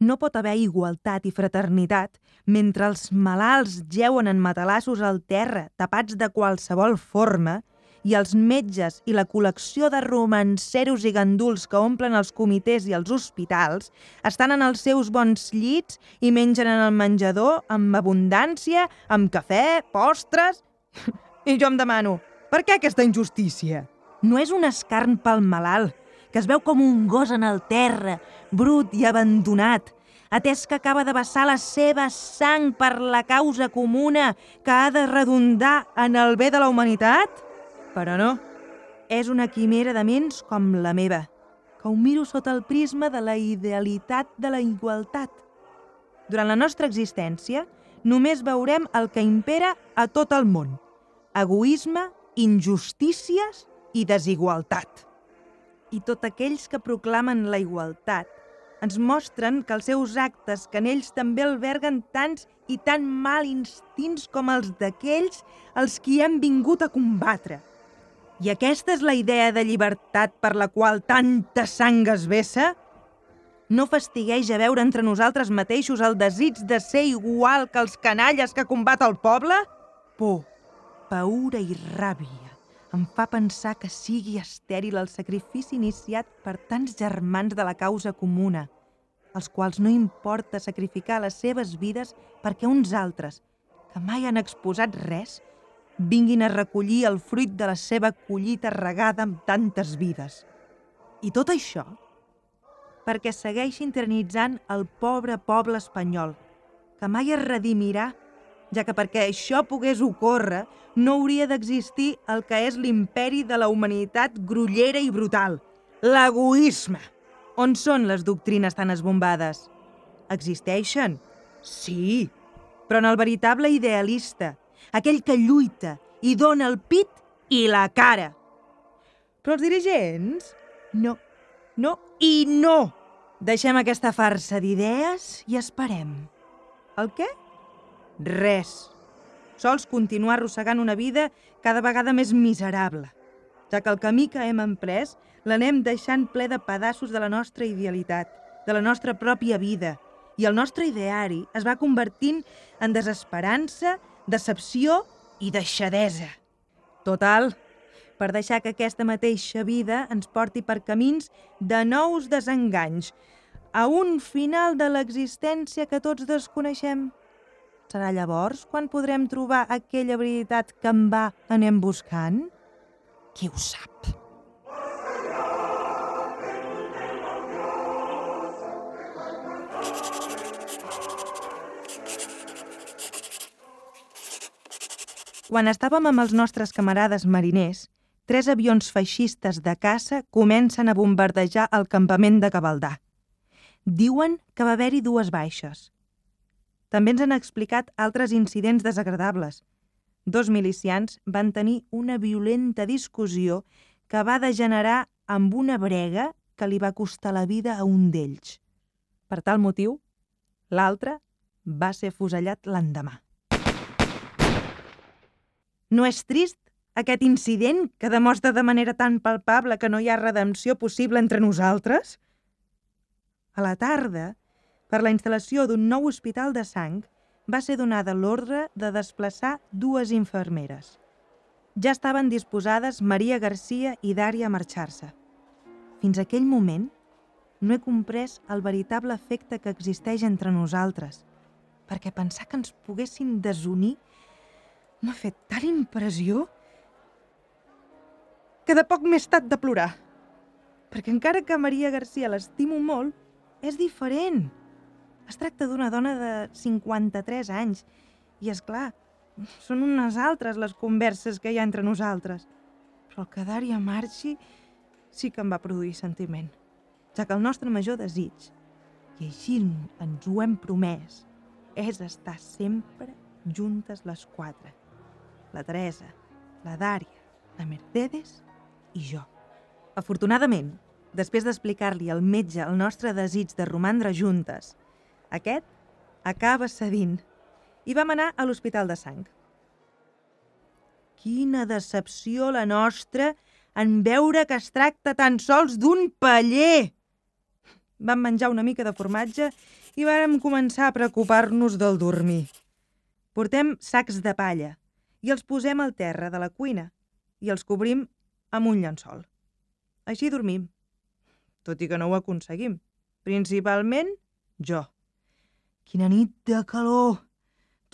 No 0.00 0.18
pot 0.20 0.34
haver 0.36 0.58
igualtat 0.60 1.24
i 1.24 1.30
fraternitat 1.32 2.18
mentre 2.44 2.84
els 2.90 3.06
malalts 3.10 3.78
geuen 3.88 4.28
en 4.28 4.42
matalassos 4.44 5.00
al 5.00 5.22
terra, 5.24 5.70
tapats 5.80 6.18
de 6.20 6.28
qualsevol 6.28 6.98
forma, 7.00 7.62
i 8.06 8.12
els 8.14 8.34
metges 8.36 9.00
i 9.08 9.14
la 9.16 9.24
col·lecció 9.26 9.88
de 9.90 10.02
romanceros 10.04 11.06
i 11.08 11.14
ganduls 11.16 11.64
que 11.66 11.80
omplen 11.80 12.14
els 12.14 12.30
comitès 12.30 12.86
i 12.86 12.94
els 12.94 13.10
hospitals 13.10 13.90
estan 14.22 14.52
en 14.54 14.62
els 14.62 14.84
seus 14.84 15.08
bons 15.10 15.48
llits 15.56 15.98
i 16.20 16.30
mengen 16.30 16.68
en 16.70 16.84
el 16.84 16.92
menjador 16.94 17.64
amb 17.72 17.96
abundància, 17.96 18.86
amb 19.08 19.32
cafè, 19.32 19.80
postres... 19.96 20.62
I 21.50 21.56
jo 21.56 21.70
em 21.70 21.76
demano, 21.78 22.18
per 22.50 22.64
què 22.66 22.76
aquesta 22.76 23.04
injustícia? 23.06 23.86
No 24.26 24.38
és 24.42 24.52
un 24.52 24.66
escarn 24.66 25.16
pel 25.22 25.40
malalt, 25.40 25.94
que 26.36 26.40
es 26.42 26.48
veu 26.50 26.58
com 26.60 26.82
un 26.84 27.06
gos 27.08 27.30
en 27.32 27.46
el 27.48 27.62
terra, 27.64 28.18
brut 28.52 28.90
i 28.92 29.06
abandonat, 29.08 29.86
atès 30.28 30.66
que 30.68 30.76
acaba 30.76 31.00
de 31.00 31.14
vessar 31.16 31.46
la 31.48 31.54
seva 31.56 32.10
sang 32.12 32.74
per 32.76 32.98
la 33.00 33.22
causa 33.24 33.70
comuna 33.72 34.34
que 34.60 34.68
ha 34.68 34.90
de 34.92 35.06
redundar 35.08 35.86
en 35.96 36.12
el 36.20 36.36
bé 36.36 36.50
de 36.52 36.60
la 36.60 36.68
humanitat? 36.68 37.40
Però 37.94 38.18
no, 38.20 38.34
és 39.08 39.32
una 39.32 39.48
quimera 39.48 39.96
de 39.96 40.04
ments 40.04 40.42
com 40.44 40.74
la 40.84 40.92
meva, 40.92 41.22
que 41.80 41.88
ho 41.88 41.94
miro 41.96 42.26
sota 42.28 42.52
el 42.52 42.66
prisma 42.68 43.08
de 43.08 43.24
la 43.24 43.38
idealitat 43.40 44.28
de 44.36 44.52
la 44.52 44.60
igualtat. 44.60 45.32
Durant 46.28 46.52
la 46.52 46.60
nostra 46.60 46.84
existència, 46.84 47.64
només 48.04 48.44
veurem 48.44 48.92
el 48.92 49.08
que 49.08 49.24
impera 49.24 49.72
a 49.96 50.04
tot 50.04 50.36
el 50.36 50.44
món. 50.44 50.76
Egoisme, 51.32 52.10
injustícies 52.36 53.64
i 53.96 54.04
desigualtat. 54.04 55.05
I 55.94 56.00
tot 56.02 56.24
aquells 56.26 56.66
que 56.68 56.82
proclamen 56.82 57.46
la 57.50 57.60
igualtat 57.62 58.30
ens 58.84 58.98
mostren 59.00 59.62
que 59.64 59.74
els 59.76 59.86
seus 59.88 60.16
actes, 60.20 60.66
que 60.70 60.80
en 60.82 60.88
ells 60.90 61.12
també 61.16 61.44
alberguen 61.44 62.02
tants 62.12 62.46
i 62.68 62.76
tan 62.76 63.06
mal 63.06 63.46
instints 63.48 64.26
com 64.32 64.50
els 64.52 64.72
d'aquells 64.80 65.42
els 65.80 65.98
qui 66.02 66.20
hem 66.22 66.38
vingut 66.42 66.84
a 66.84 66.90
combatre. 66.92 67.62
I 68.44 68.52
aquesta 68.52 68.92
és 68.92 69.04
la 69.06 69.14
idea 69.16 69.48
de 69.56 69.64
llibertat 69.64 70.34
per 70.44 70.52
la 70.54 70.68
qual 70.68 71.00
tanta 71.08 71.64
sang 71.66 72.04
es 72.12 72.26
vessa? 72.28 72.74
No 73.72 73.88
fastigueix 73.90 74.50
a 74.52 74.60
veure 74.60 74.84
entre 74.84 75.02
nosaltres 75.02 75.50
mateixos 75.50 76.04
el 76.04 76.18
desig 76.20 76.60
de 76.68 76.78
ser 76.80 77.06
igual 77.08 77.70
que 77.72 77.80
els 77.82 77.96
canalles 77.96 78.52
que 78.54 78.68
combat 78.68 79.02
el 79.02 79.16
poble? 79.16 79.56
Por, 80.20 80.44
paura 81.08 81.58
i 81.58 81.74
ràbia 81.96 82.45
em 82.96 83.04
fa 83.04 83.26
pensar 83.28 83.74
que 83.76 83.90
sigui 83.92 84.38
estèril 84.40 84.96
el 84.96 85.08
sacrifici 85.12 85.76
iniciat 85.76 86.28
per 86.44 86.56
tants 86.70 86.94
germans 86.96 87.52
de 87.56 87.64
la 87.68 87.74
causa 87.76 88.14
comuna, 88.16 88.62
als 89.36 89.50
quals 89.52 89.76
no 89.84 89.92
importa 89.92 90.62
sacrificar 90.62 91.18
les 91.20 91.36
seves 91.36 91.74
vides 91.76 92.14
perquè 92.44 92.64
uns 92.64 92.94
altres, 92.96 93.42
que 93.92 94.00
mai 94.00 94.24
han 94.24 94.40
exposat 94.40 94.96
res, 95.10 95.42
vinguin 95.98 96.44
a 96.44 96.52
recollir 96.52 97.04
el 97.10 97.20
fruit 97.20 97.52
de 97.52 97.68
la 97.68 97.76
seva 97.76 98.12
collita 98.16 98.72
regada 98.72 99.26
amb 99.26 99.44
tantes 99.44 99.94
vides. 100.00 100.44
I 101.20 101.32
tot 101.36 101.52
això 101.52 101.84
perquè 103.06 103.30
segueixin 103.30 103.92
tiranitzant 103.94 104.56
el 104.72 104.86
pobre 104.86 105.36
poble 105.38 105.78
espanyol, 105.78 106.32
que 106.98 107.08
mai 107.12 107.28
es 107.30 107.44
redimirà 107.44 108.08
ja 108.74 108.84
que 108.84 108.94
perquè 108.96 109.26
això 109.26 109.62
pogués 109.66 110.00
ocórrer 110.04 110.64
no 110.96 111.18
hauria 111.18 111.46
d'existir 111.46 112.16
el 112.32 112.42
que 112.48 112.62
és 112.66 112.78
l'imperi 112.80 113.44
de 113.44 113.58
la 113.60 113.68
humanitat 113.68 114.38
grullera 114.48 115.02
i 115.02 115.10
brutal, 115.12 115.60
l'egoisme. 116.02 117.00
On 117.56 117.74
són 117.76 118.06
les 118.08 118.24
doctrines 118.24 118.74
tan 118.76 118.90
esbombades? 118.92 119.66
Existeixen? 120.32 121.18
Sí, 121.62 122.28
però 122.88 123.00
en 123.00 123.08
el 123.08 123.16
veritable 123.16 123.70
idealista, 123.72 124.54
aquell 124.92 125.22
que 125.24 125.38
lluita 125.40 125.96
i 126.22 126.34
dona 126.36 126.68
el 126.68 126.78
pit 126.78 127.08
i 127.52 127.66
la 127.70 127.86
cara. 127.94 128.32
Però 129.42 129.56
els 129.56 129.64
dirigents? 129.64 130.52
No, 130.92 131.16
no 131.76 131.96
i 132.20 132.44
no! 132.48 132.78
Deixem 133.36 133.76
aquesta 133.76 134.14
farsa 134.16 134.60
d'idees 134.64 135.44
i 135.52 135.58
esperem. 135.60 136.14
El 136.96 137.10
què? 137.12 137.28
Res. 138.18 138.88
Sols 139.56 139.86
continuar 139.88 140.36
arrossegant 140.36 140.80
una 140.80 140.94
vida 140.96 141.30
cada 141.64 141.82
vegada 141.84 142.12
més 142.12 142.32
miserable, 142.32 143.08
ja 143.72 143.80
que 143.80 143.90
el 143.90 144.00
camí 144.00 144.28
que 144.32 144.44
hem 144.44 144.60
emprès 144.60 145.16
l'anem 145.44 145.82
deixant 145.84 146.26
ple 146.32 146.48
de 146.48 146.58
pedaços 146.58 147.12
de 147.12 147.20
la 147.20 147.28
nostra 147.32 147.64
idealitat, 147.64 148.28
de 148.66 148.72
la 148.72 148.82
nostra 148.82 149.14
pròpia 149.14 149.58
vida, 149.58 149.96
i 150.36 150.44
el 150.44 150.54
nostre 150.54 150.86
ideari 150.88 151.44
es 151.56 151.64
va 151.64 151.78
convertint 151.80 152.42
en 152.80 152.92
desesperança, 152.92 153.96
decepció 154.26 155.04
i 155.40 155.52
deixadesa. 155.52 156.28
Total, 157.04 157.52
per 158.18 158.32
deixar 158.32 158.60
que 158.60 158.72
aquesta 158.72 159.04
mateixa 159.04 159.64
vida 159.64 160.06
ens 160.12 160.28
porti 160.28 160.62
per 160.64 160.82
camins 160.84 161.30
de 161.60 161.84
nous 161.84 162.28
desenganys, 162.32 163.12
a 163.72 163.86
un 163.86 164.18
final 164.24 164.76
de 164.80 164.88
l'existència 164.88 165.86
que 165.86 166.00
tots 166.00 166.24
desconeixem. 166.28 167.10
Serà 167.86 168.10
llavors 168.10 168.64
quan 168.66 168.88
podrem 168.90 169.28
trobar 169.30 169.64
aquella 169.70 170.18
veritat 170.18 170.72
que 170.74 170.90
en 170.90 171.06
va 171.12 171.30
anem 171.48 171.78
buscant? 171.80 172.40
Qui 173.36 173.46
ho 173.46 173.58
sap? 173.60 174.10
Quan 185.46 185.70
estàvem 185.70 186.08
amb 186.10 186.20
els 186.24 186.32
nostres 186.34 186.72
camarades 186.74 187.22
mariners, 187.24 187.86
tres 188.26 188.48
avions 188.50 188.90
feixistes 188.90 189.60
de 189.62 189.76
caça 189.78 190.24
comencen 190.34 190.90
a 190.90 190.94
bombardejar 190.98 191.68
el 191.78 191.86
campament 191.86 192.40
de 192.42 192.50
Cabaldà. 192.50 192.96
Diuen 193.86 194.40
que 194.58 194.66
va 194.66 194.74
haver-hi 194.74 195.04
dues 195.06 195.30
baixes. 195.30 195.92
També 196.96 197.12
ens 197.12 197.20
han 197.20 197.34
explicat 197.36 197.90
altres 198.00 198.32
incidents 198.32 198.80
desagradables. 198.80 199.58
Dos 200.24 200.48
milicians 200.48 201.18
van 201.26 201.50
tenir 201.52 201.82
una 201.92 202.16
violenta 202.16 202.86
discussió 202.88 203.58
que 204.08 204.22
va 204.24 204.38
degenerar 204.40 205.02
amb 205.28 205.52
una 205.54 205.76
brega 205.76 206.30
que 206.56 206.68
li 206.70 206.78
va 206.80 206.94
costar 206.96 207.34
la 207.36 207.44
vida 207.44 207.74
a 207.76 207.84
un 207.84 208.06
d'ells. 208.14 208.54
Per 209.28 209.42
tal 209.44 209.60
motiu, 209.60 209.98
l'altre 210.72 211.18
va 211.66 211.92
ser 211.92 212.14
fusellat 212.16 212.64
l'endemà. 212.64 213.18
No 215.92 216.08
és 216.08 216.22
trist 216.24 216.56
aquest 216.96 217.28
incident 217.28 217.90
que 218.00 218.08
demostra 218.08 218.54
de 218.56 218.64
manera 218.64 218.96
tan 218.96 219.20
palpable 219.20 219.76
que 219.76 219.92
no 219.92 220.00
hi 220.00 220.08
ha 220.08 220.16
redempció 220.16 220.80
possible 220.80 221.20
entre 221.20 221.44
nosaltres? 221.44 222.16
A 223.52 223.60
la 223.60 223.76
tarda, 223.76 224.30
per 224.90 225.02
la 225.02 225.10
instal·lació 225.14 225.66
d'un 225.66 225.88
nou 225.90 226.06
hospital 226.10 226.52
de 226.54 226.64
sang, 226.64 227.02
va 227.46 227.60
ser 227.62 227.76
donada 227.78 228.14
l'ordre 228.14 228.66
de 228.74 228.90
desplaçar 228.94 229.58
dues 229.70 230.12
infermeres. 230.14 230.96
Ja 231.76 231.92
estaven 231.92 232.30
disposades 232.32 233.02
Maria 233.02 233.38
Garcia 233.38 233.94
i 234.02 234.14
Dària 234.14 234.46
a 234.46 234.52
marxar-se. 234.52 235.12
Fins 236.00 236.18
aquell 236.18 236.46
moment, 236.46 236.88
no 237.60 237.74
he 237.74 237.82
comprès 237.82 238.40
el 238.52 238.62
veritable 238.62 239.14
efecte 239.14 239.58
que 239.60 239.72
existeix 239.72 240.24
entre 240.24 240.52
nosaltres, 240.52 241.24
perquè 241.86 242.12
pensar 242.12 242.46
que 242.48 242.58
ens 242.58 242.74
poguessin 242.86 243.40
desunir 243.42 243.96
m'ha 245.02 245.14
fet 245.14 245.36
tan 245.50 245.64
impressió 245.68 246.46
que 248.66 248.74
de 248.74 248.82
poc 248.84 249.04
m'he 249.06 249.20
estat 249.20 249.46
de 249.46 249.58
plorar. 249.60 249.92
Perquè 250.90 251.12
encara 251.12 251.44
que 251.46 251.58
Maria 251.58 251.92
Garcia 251.94 252.30
l'estimo 252.32 252.78
molt, 252.82 253.14
és 253.62 253.78
diferent. 253.78 254.48
Es 255.26 255.38
tracta 255.40 255.66
d'una 255.66 255.90
dona 255.90 256.14
de 256.18 256.32
53 256.54 257.50
anys 257.50 257.82
i, 258.40 258.50
és 258.52 258.60
clar, 258.62 258.92
són 259.64 259.82
unes 259.84 260.16
altres 260.16 260.58
les 260.60 260.74
converses 260.78 261.40
que 261.42 261.50
hi 261.52 261.58
ha 261.58 261.66
entre 261.66 261.84
nosaltres. 261.86 262.46
Però 263.10 263.24
el 263.24 263.32
que 263.32 263.46
Dària 263.48 263.80
marxi 263.82 264.36
sí 265.10 265.32
que 265.32 265.42
em 265.42 265.50
va 265.52 265.62
produir 265.62 265.94
sentiment, 265.96 266.48
ja 267.16 267.24
que 267.24 267.34
el 267.34 267.42
nostre 267.42 267.72
major 267.72 267.98
desig, 267.98 268.50
i 269.18 269.30
així 269.30 269.58
ens 270.04 270.26
ho 270.28 270.40
hem 270.44 270.56
promès, 270.60 271.24
és 271.76 272.00
estar 272.04 272.36
sempre 272.40 273.12
juntes 273.56 274.04
les 274.08 274.24
quatre. 274.36 274.72
La 275.52 275.64
Teresa, 275.64 276.08
la 276.64 276.76
Dària, 276.76 277.22
la 277.58 277.66
Mercedes 277.68 278.42
i 278.94 279.04
jo. 279.04 279.22
Afortunadament, 279.96 280.74
després 281.16 281.46
d'explicar-li 281.46 282.10
al 282.12 282.20
metge 282.20 282.60
el 282.64 282.76
nostre 282.76 283.14
desig 283.16 283.54
de 283.56 283.64
romandre 283.68 284.12
juntes, 284.12 284.74
aquest 285.30 285.64
acaba 286.26 286.68
cedint 286.68 287.18
i 287.86 287.94
vam 287.94 288.10
anar 288.14 288.32
a 288.36 288.46
l'Hospital 288.46 288.88
de 288.90 288.96
Sang. 288.98 289.24
Quina 291.16 291.64
decepció 291.66 292.50
la 292.52 292.66
nostra 292.66 293.34
en 293.74 294.02
veure 294.02 294.44
que 294.46 294.58
es 294.58 294.70
tracta 294.72 295.14
tan 295.14 295.38
sols 295.42 295.78
d'un 295.78 296.10
paller! 296.18 296.92
Vam 297.98 298.20
menjar 298.20 298.50
una 298.52 298.64
mica 298.66 298.84
de 298.84 298.92
formatge 298.96 299.50
i 299.96 300.04
vàrem 300.04 300.38
començar 300.40 300.88
a 300.88 300.94
preocupar-nos 300.96 301.78
del 301.80 301.96
dormir. 301.98 302.48
Portem 303.32 303.76
sacs 303.80 304.20
de 304.24 304.34
palla 304.36 304.74
i 305.24 305.32
els 305.32 305.44
posem 305.44 305.80
al 305.80 305.94
terra 305.96 306.28
de 306.32 306.40
la 306.40 306.50
cuina 306.50 306.90
i 307.40 307.52
els 307.52 307.64
cobrim 307.64 308.04
amb 308.50 308.72
un 308.72 308.82
llençol. 308.82 309.24
Així 310.06 310.30
dormim, 310.30 310.68
tot 311.66 311.80
i 311.82 311.88
que 311.90 311.98
no 311.98 312.10
ho 312.10 312.14
aconseguim. 312.18 312.78
Principalment 313.26 314.12
jo. 314.62 314.84
Quina 315.86 316.08
nit 316.10 316.32
de 316.50 316.58
calor! 316.66 317.20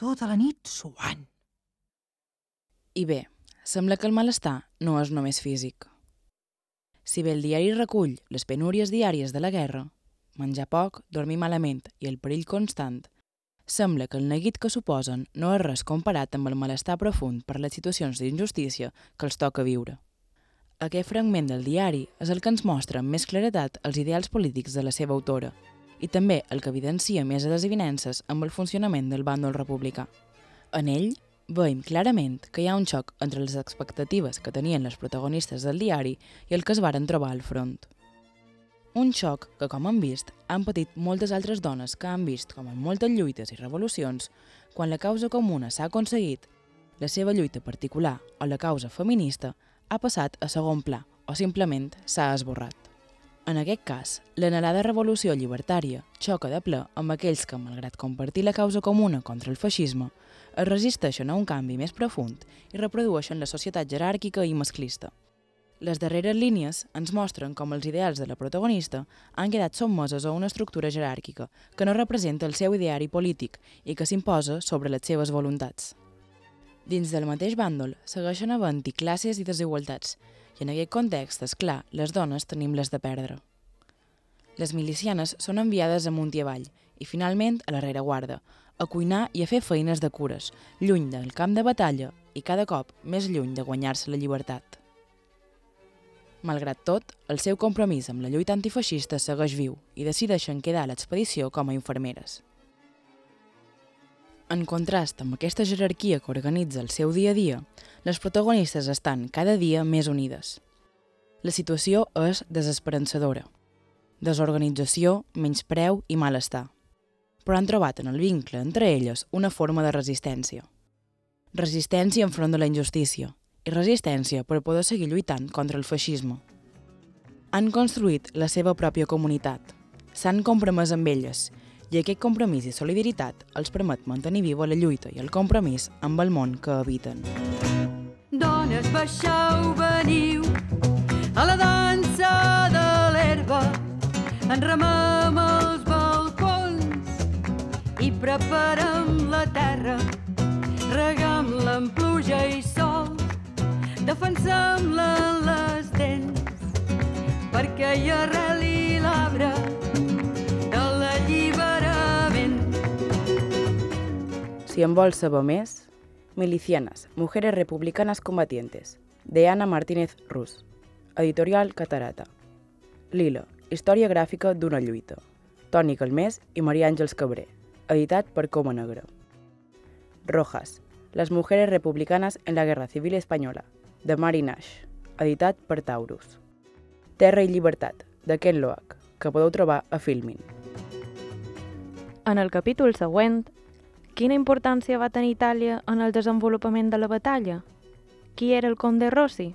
Tota 0.00 0.24
la 0.24 0.37
nit 0.40 0.64
suant. 0.64 1.26
I 2.96 3.02
bé, 3.05 3.18
sembla 3.68 3.98
que 4.00 4.07
el 4.09 4.14
malestar 4.16 4.55
no 4.81 4.94
és 4.96 5.11
només 5.12 5.40
físic. 5.44 5.85
Si 7.05 7.20
bé 7.20 7.35
el 7.37 7.44
diari 7.44 7.74
recull 7.76 8.14
les 8.33 8.46
penúries 8.48 8.88
diàries 8.94 9.35
de 9.37 9.42
la 9.44 9.50
guerra, 9.52 9.83
menjar 10.40 10.70
poc, 10.72 11.02
dormir 11.12 11.37
malament 11.42 11.83
i 12.00 12.09
el 12.09 12.16
perill 12.16 12.46
constant, 12.48 13.02
sembla 13.68 14.07
que 14.09 14.16
el 14.16 14.31
neguit 14.31 14.57
que 14.57 14.72
suposen 14.72 15.26
no 15.37 15.52
és 15.52 15.61
res 15.61 15.85
comparat 15.85 16.33
amb 16.40 16.48
el 16.48 16.57
malestar 16.57 16.96
profund 16.96 17.44
per 17.44 17.59
les 17.61 17.76
situacions 17.76 18.24
d'injustícia 18.24 18.88
que 19.18 19.28
els 19.28 19.37
toca 19.37 19.68
viure. 19.68 19.98
Aquest 20.81 21.12
fragment 21.12 21.52
del 21.52 21.68
diari 21.68 22.07
és 22.24 22.33
el 22.33 22.40
que 22.40 22.55
ens 22.57 22.64
mostra 22.64 23.05
amb 23.05 23.12
més 23.12 23.28
claretat 23.28 23.76
els 23.85 24.00
ideals 24.00 24.33
polítics 24.33 24.72
de 24.72 24.88
la 24.88 24.96
seva 24.96 25.12
autora 25.12 25.52
i 26.02 26.10
també 26.10 26.42
el 26.50 26.60
que 26.60 26.72
evidencia 26.74 27.24
més 27.24 27.46
a 27.46 27.52
les 27.52 27.64
evinences 27.64 28.24
amb 28.28 28.44
el 28.44 28.50
funcionament 28.50 29.08
del 29.08 29.22
bàndol 29.24 29.54
republicà. 29.54 30.08
En 30.74 30.90
ell, 30.90 31.14
veiem 31.48 31.82
clarament 31.86 32.40
que 32.50 32.64
hi 32.64 32.68
ha 32.68 32.76
un 32.76 32.86
xoc 32.90 33.14
entre 33.24 33.40
les 33.40 33.56
expectatives 33.60 34.40
que 34.42 34.52
tenien 34.52 34.82
les 34.82 34.98
protagonistes 34.98 35.62
del 35.62 35.78
diari 35.78 36.16
i 36.50 36.58
el 36.58 36.64
que 36.64 36.74
es 36.74 36.82
varen 36.82 37.06
trobar 37.06 37.30
al 37.30 37.42
front. 37.46 37.78
Un 38.94 39.14
xoc 39.16 39.46
que, 39.56 39.70
com 39.72 39.86
hem 39.88 40.02
vist, 40.02 40.34
han 40.52 40.66
patit 40.66 40.90
moltes 40.96 41.32
altres 41.32 41.62
dones 41.64 41.94
que 41.96 42.10
han 42.10 42.26
vist 42.28 42.52
com 42.52 42.68
en 42.68 42.76
moltes 42.76 43.14
lluites 43.14 43.54
i 43.54 43.56
revolucions, 43.56 44.28
quan 44.74 44.90
la 44.90 45.00
causa 45.00 45.30
comuna 45.32 45.70
s'ha 45.70 45.88
aconseguit, 45.88 46.44
la 47.00 47.08
seva 47.08 47.32
lluita 47.32 47.60
particular 47.60 48.18
o 48.38 48.46
la 48.46 48.60
causa 48.60 48.92
feminista 48.92 49.54
ha 49.88 49.98
passat 49.98 50.36
a 50.40 50.48
segon 50.48 50.84
pla 50.84 51.04
o 51.26 51.34
simplement 51.34 51.92
s'ha 52.04 52.32
esborrat. 52.34 52.81
En 53.44 53.59
aquest 53.59 53.83
cas, 53.83 54.11
l'anhelada 54.38 54.85
revolució 54.87 55.35
llibertària 55.35 56.05
xoca 56.22 56.46
de 56.50 56.61
ple 56.62 56.85
amb 56.94 57.11
aquells 57.11 57.42
que, 57.42 57.59
malgrat 57.59 57.96
compartir 57.98 58.44
la 58.46 58.55
causa 58.55 58.81
comuna 58.81 59.18
contra 59.20 59.50
el 59.50 59.59
feixisme, 59.59 60.12
es 60.55 60.68
resisteixen 60.68 61.31
a 61.31 61.35
un 61.35 61.42
canvi 61.48 61.74
més 61.81 61.94
profund 61.96 62.44
i 62.70 62.78
reprodueixen 62.78 63.42
la 63.42 63.48
societat 63.50 63.90
jeràrquica 63.90 64.44
i 64.46 64.55
masclista. 64.55 65.11
Les 65.83 65.98
darreres 65.98 66.37
línies 66.38 66.85
ens 66.94 67.11
mostren 67.11 67.57
com 67.59 67.74
els 67.74 67.88
ideals 67.90 68.20
de 68.22 68.28
la 68.31 68.37
protagonista 68.38 69.00
han 69.35 69.50
quedat 69.50 69.74
sotmesos 69.74 70.22
a 70.22 70.31
una 70.31 70.46
estructura 70.46 70.92
jeràrquica 70.94 71.48
que 71.74 71.88
no 71.88 71.96
representa 71.98 72.46
el 72.46 72.55
seu 72.55 72.76
ideari 72.78 73.09
polític 73.11 73.59
i 73.83 73.96
que 73.98 74.07
s'imposa 74.07 74.61
sobre 74.61 74.92
les 74.94 75.02
seves 75.02 75.35
voluntats. 75.35 75.96
Dins 76.87 77.11
del 77.11 77.26
mateix 77.26 77.59
bàndol 77.59 77.96
segueixen 78.07 78.55
havent-hi 78.55 78.94
classes 78.94 79.42
i 79.42 79.48
desigualtats, 79.50 80.14
en 80.62 80.72
aquest 80.72 80.90
context, 80.94 81.42
és 81.42 81.55
clar, 81.59 81.83
les 81.90 82.12
dones 82.14 82.46
tenim 82.48 82.75
les 82.79 82.90
de 82.92 83.01
perdre. 83.03 83.38
Les 84.61 84.75
milicianes 84.77 85.37
són 85.40 85.59
enviades 85.62 86.07
amunt 86.07 86.33
i 86.37 86.42
avall 86.44 86.66
i 87.01 87.09
finalment 87.09 87.61
a 87.66 87.75
la 87.75 87.81
rereguarda, 87.85 88.40
a 88.79 88.87
cuinar 88.87 89.29
i 89.33 89.42
a 89.42 89.48
fer 89.48 89.62
feines 89.62 90.01
de 90.01 90.11
cures, 90.11 90.53
lluny 90.81 91.11
del 91.12 91.33
camp 91.33 91.57
de 91.57 91.64
batalla 91.66 92.12
i 92.35 92.42
cada 92.42 92.66
cop 92.66 92.92
més 93.05 93.29
lluny 93.31 93.55
de 93.57 93.64
guanyar-se 93.66 94.11
la 94.11 94.20
llibertat. 94.20 94.79
Malgrat 96.42 96.81
tot, 96.85 97.12
el 97.31 97.38
seu 97.38 97.57
compromís 97.57 98.09
amb 98.11 98.25
la 98.25 98.31
lluita 98.33 98.55
antifeixista 98.57 99.20
segueix 99.22 99.55
viu 99.55 99.77
i 99.94 100.07
decideixen 100.07 100.61
quedar 100.61 100.83
a 100.83 100.90
l'expedició 100.90 101.53
com 101.55 101.70
a 101.70 101.77
infermeres. 101.77 102.40
En 104.51 104.66
contrast 104.68 105.22
amb 105.22 105.38
aquesta 105.38 105.64
jerarquia 105.64 106.18
que 106.20 106.33
organitza 106.35 106.83
el 106.83 106.90
seu 106.90 107.12
dia 107.14 107.31
a 107.31 107.37
dia, 107.38 107.61
les 108.04 108.18
protagonistes 108.18 108.88
estan 108.90 109.28
cada 109.28 109.56
dia 109.56 109.84
més 109.84 110.08
unides. 110.10 110.60
La 111.42 111.54
situació 111.54 112.06
és 112.18 112.42
desesperançadora. 112.50 113.44
Desorganització, 114.22 115.24
menyspreu 115.34 116.02
i 116.08 116.16
malestar. 116.18 116.68
Però 117.42 117.58
han 117.58 117.66
trobat 117.66 118.00
en 118.02 118.10
el 118.10 118.18
vincle 118.22 118.60
entre 118.62 118.92
elles 118.94 119.26
una 119.30 119.50
forma 119.50 119.82
de 119.82 119.92
resistència. 119.94 120.64
Resistència 121.54 122.26
enfront 122.26 122.54
de 122.54 122.58
la 122.58 122.66
injustícia 122.70 123.34
i 123.62 123.70
resistència 123.70 124.42
per 124.42 124.62
poder 124.62 124.82
seguir 124.86 125.10
lluitant 125.10 125.50
contra 125.50 125.78
el 125.78 125.84
feixisme. 125.86 126.38
Han 127.52 127.70
construït 127.70 128.32
la 128.34 128.48
seva 128.48 128.74
pròpia 128.74 129.06
comunitat, 129.06 129.60
s'han 130.14 130.42
compromès 130.42 130.94
amb 130.94 131.06
elles 131.06 131.50
i 131.92 132.00
aquest 132.00 132.22
compromís 132.22 132.66
i 132.66 132.72
solidaritat 132.72 133.44
els 133.60 133.70
permet 133.70 134.08
mantenir 134.08 134.42
viva 134.48 134.66
la 134.66 134.78
lluita 134.78 135.12
i 135.12 135.20
el 135.20 135.30
compromís 135.30 135.90
amb 136.00 136.24
el 136.24 136.32
món 136.32 136.56
que 136.56 136.72
habiten. 136.80 137.20
Dones, 138.72 138.88
baixeu, 138.88 139.74
veniu 139.76 140.42
a 141.37 141.44
la 141.44 141.56
dansa 141.61 142.30
de 142.72 142.85
l'herba. 143.12 143.58
Enramem 144.48 145.37
els 145.42 145.82
balcons 145.85 147.20
i 148.00 148.08
preparem 148.22 149.28
la 149.28 149.42
terra. 149.52 149.98
Regam-la 150.94 151.76
amb 151.82 151.92
pluja 151.98 152.40
i 152.48 152.64
sol, 152.64 153.12
defensem-la 154.08 155.08
en 155.20 155.44
les 155.50 155.92
dents 156.00 156.40
perquè 157.52 157.92
hi 158.00 158.08
arreli 158.22 159.00
l'arbre 159.04 159.52
de 160.72 160.85
l'alliberament. 161.04 162.61
Si 164.64 164.80
en 164.80 164.96
vols 164.96 165.20
saber 165.20 165.44
més, 165.44 165.82
Milicianas, 166.34 167.10
Mujeres 167.14 167.54
Republicanas 167.54 168.22
Combatientes, 168.22 168.98
de 169.24 169.48
Ana 169.48 169.66
Martínez 169.66 170.16
Rus. 170.30 170.64
Editorial 171.14 171.74
Catarata. 171.74 172.24
Lila, 173.10 173.44
Història 173.68 174.08
gràfica 174.08 174.54
d'una 174.54 174.80
lluita. 174.80 175.18
Toni 175.68 175.94
Calmés 176.00 176.40
i 176.54 176.64
Maria 176.64 176.88
Àngels 176.88 177.12
Cabré. 177.14 177.44
Editat 177.92 178.32
per 178.32 178.48
Coma 178.48 178.72
Negra. 178.72 179.04
Rojas, 180.24 180.80
Las 181.12 181.30
Mujeres 181.30 181.68
Republicanas 181.68 182.38
en 182.46 182.54
la 182.54 182.64
Guerra 182.64 182.86
Civil 182.86 183.12
Espanyola, 183.12 183.64
de 184.02 184.16
Mari 184.16 184.40
Nash. 184.40 184.86
Editat 185.18 185.56
per 185.68 185.82
Taurus. 185.82 186.38
Terra 187.18 187.44
i 187.44 187.48
llibertat, 187.48 188.06
de 188.24 188.38
Ken 188.38 188.62
Loach, 188.62 188.96
que 189.20 189.30
podeu 189.30 189.50
trobar 189.52 189.84
a 189.90 189.98
Filmin. 189.98 190.40
En 192.24 192.38
el 192.38 192.50
capítol 192.50 192.96
següent, 192.96 193.50
quina 194.22 194.37
importància 194.38 195.00
va 195.02 195.08
tenir 195.11 195.32
Itàlia 195.35 195.80
en 195.90 195.98
el 196.04 196.12
desenvolupament 196.14 196.92
de 196.92 196.98
la 197.00 197.08
batalla? 197.11 197.56
Qui 198.38 198.52
era 198.54 198.68
el 198.70 198.76
conde 198.78 199.08
Rossi? 199.11 199.48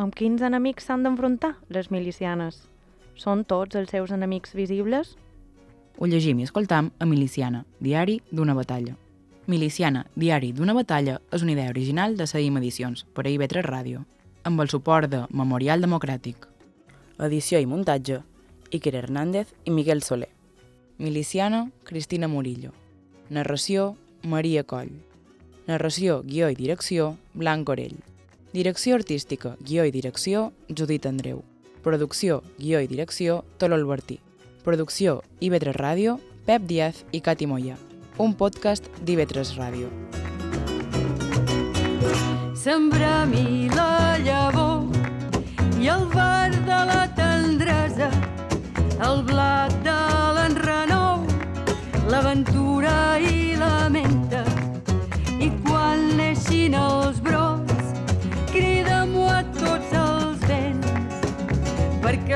Amb 0.00 0.14
quins 0.16 0.40
enemics 0.40 0.86
s'han 0.88 1.04
d'enfrontar 1.04 1.50
les 1.68 1.90
milicianes? 1.92 2.62
Són 3.20 3.44
tots 3.44 3.76
els 3.76 3.92
seus 3.92 4.14
enemics 4.16 4.56
visibles? 4.56 5.12
Ho 5.98 6.08
llegim 6.08 6.40
i 6.40 6.48
escoltam 6.48 6.94
a 6.96 7.04
Miliciana, 7.04 7.66
diari 7.78 8.22
d'una 8.30 8.56
batalla. 8.56 8.96
Miliciana, 9.44 10.06
diari 10.16 10.54
d'una 10.56 10.72
batalla 10.72 11.20
és 11.28 11.44
una 11.44 11.52
idea 11.52 11.68
original 11.68 12.16
de 12.16 12.24
Seguim 12.24 12.56
Edicions, 12.56 13.04
per 13.04 13.26
a 13.26 13.34
IB3 13.34 13.68
Ràdio, 13.68 14.06
amb 14.48 14.64
el 14.64 14.72
suport 14.72 15.12
de 15.12 15.26
Memorial 15.28 15.84
Democràtic. 15.84 16.48
Edició 17.18 17.60
i 17.60 17.68
muntatge, 17.68 18.22
Iker 18.72 18.96
Hernández 18.96 19.52
i 19.66 19.76
Miguel 19.76 20.00
Soler. 20.00 20.32
Miliciana, 20.96 21.66
Cristina 21.84 22.28
Murillo. 22.28 22.79
Narració, 23.30 23.94
Maria 24.26 24.64
Coll. 24.66 24.90
Narració, 25.68 26.16
guió 26.26 26.48
i 26.50 26.56
direcció, 26.58 27.12
Blanc 27.32 27.68
Orell. 27.70 28.00
Direcció 28.50 28.96
artística, 28.96 29.52
guió 29.62 29.84
i 29.86 29.92
direcció, 29.94 30.48
Judit 30.66 31.06
Andreu. 31.06 31.44
Producció, 31.84 32.40
guió 32.58 32.80
i 32.82 32.88
direcció, 32.90 33.44
Tolo 33.56 33.78
Albertí. 33.78 34.18
Producció, 34.64 35.22
IB3 35.38 35.78
Ràdio, 35.78 36.16
Pep 36.44 36.66
Díaz 36.66 37.04
i 37.12 37.20
Cati 37.22 37.46
Moya. 37.46 37.78
Un 38.18 38.34
podcast 38.34 38.90
d'IB3 39.06 39.54
Ràdio. 39.54 39.92
Sembrem-hi 42.58 43.70
la 43.76 44.18
llavor 44.26 44.90
i 45.78 45.86
el 45.86 46.02
verd 46.10 46.58
de 46.66 46.80
la 46.90 47.04
tendresa, 47.14 48.10
el 49.06 49.22
blat 49.30 49.79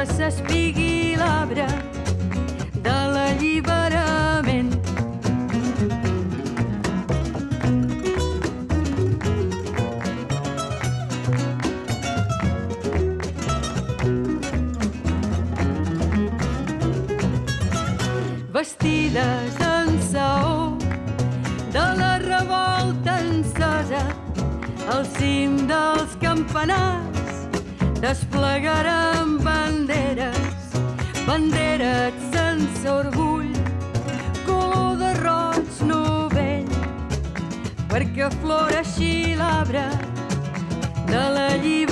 s'espigui 0.07 1.17
l'arbre 1.17 1.67
de 2.83 2.97
l'alliberament. 3.15 4.73
vestides 18.53 19.57
en 19.61 19.89
saó 20.13 20.77
de 21.73 21.87
la 22.01 22.19
revolta 22.19 23.19
encesa 23.21 24.05
al 24.95 25.05
cim 25.17 25.57
dels 25.67 26.13
campanars 26.21 27.35
desplegarem 28.01 29.34
banderes 29.85 30.37
banderes 31.27 32.15
sense 32.33 32.89
orgull 32.89 33.53
color 34.47 34.97
de 35.03 35.11
roig 35.21 35.83
novell 35.91 36.71
perquè 37.93 38.31
floreixi 38.41 39.13
l'arbre 39.41 39.85
de 41.13 41.25
l'alliberament 41.37 41.84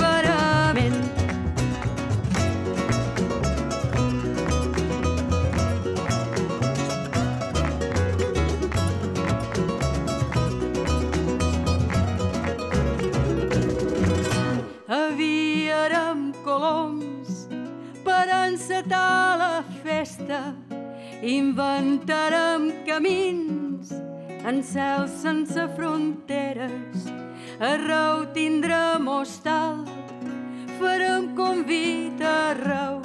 Inventarem 21.23 22.83
camins 22.83 23.93
en 24.43 24.59
cels 24.61 25.13
sense 25.21 25.67
fronteres. 25.77 27.05
Arreu 27.63 28.25
tindrem 28.35 29.07
hostal, 29.07 29.85
farem 30.81 31.29
convit 31.37 32.19
arreu 32.27 32.99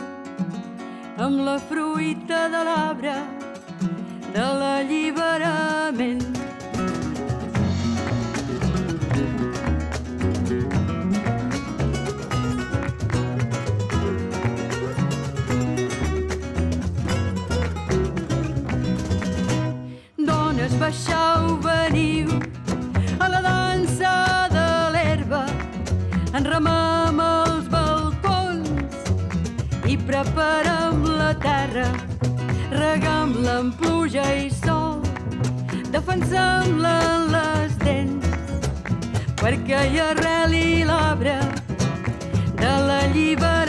amb 1.23 1.45
la 1.47 1.61
fruita 1.71 2.49
de 2.51 2.65
l'arbre 2.67 3.15
de 4.35 4.49
l'alliberament. 4.59 6.28
Baixau, 20.89 21.59
veniu. 21.61 22.29
A 23.21 23.27
la 23.29 23.41
dansa 23.45 24.13
de 24.53 24.69
l'herba, 24.95 25.43
enramam 26.39 27.21
els 27.25 27.69
balcons 27.75 28.97
i 29.85 29.99
preparem 30.09 31.05
la 31.21 31.35
terra, 31.45 31.91
regam-la 32.73 33.59
amb 33.65 33.77
pluja 33.83 34.25
i 34.47 34.49
sol, 34.63 35.05
defensem-la 35.93 36.97
en 37.11 37.29
les 37.37 37.77
dents, 37.85 38.33
perquè 39.43 39.85
hi 39.93 40.05
arreli 40.09 40.67
l'arbre 40.89 41.37
de 42.65 42.75
la 42.89 43.03
llibertat 43.13 43.69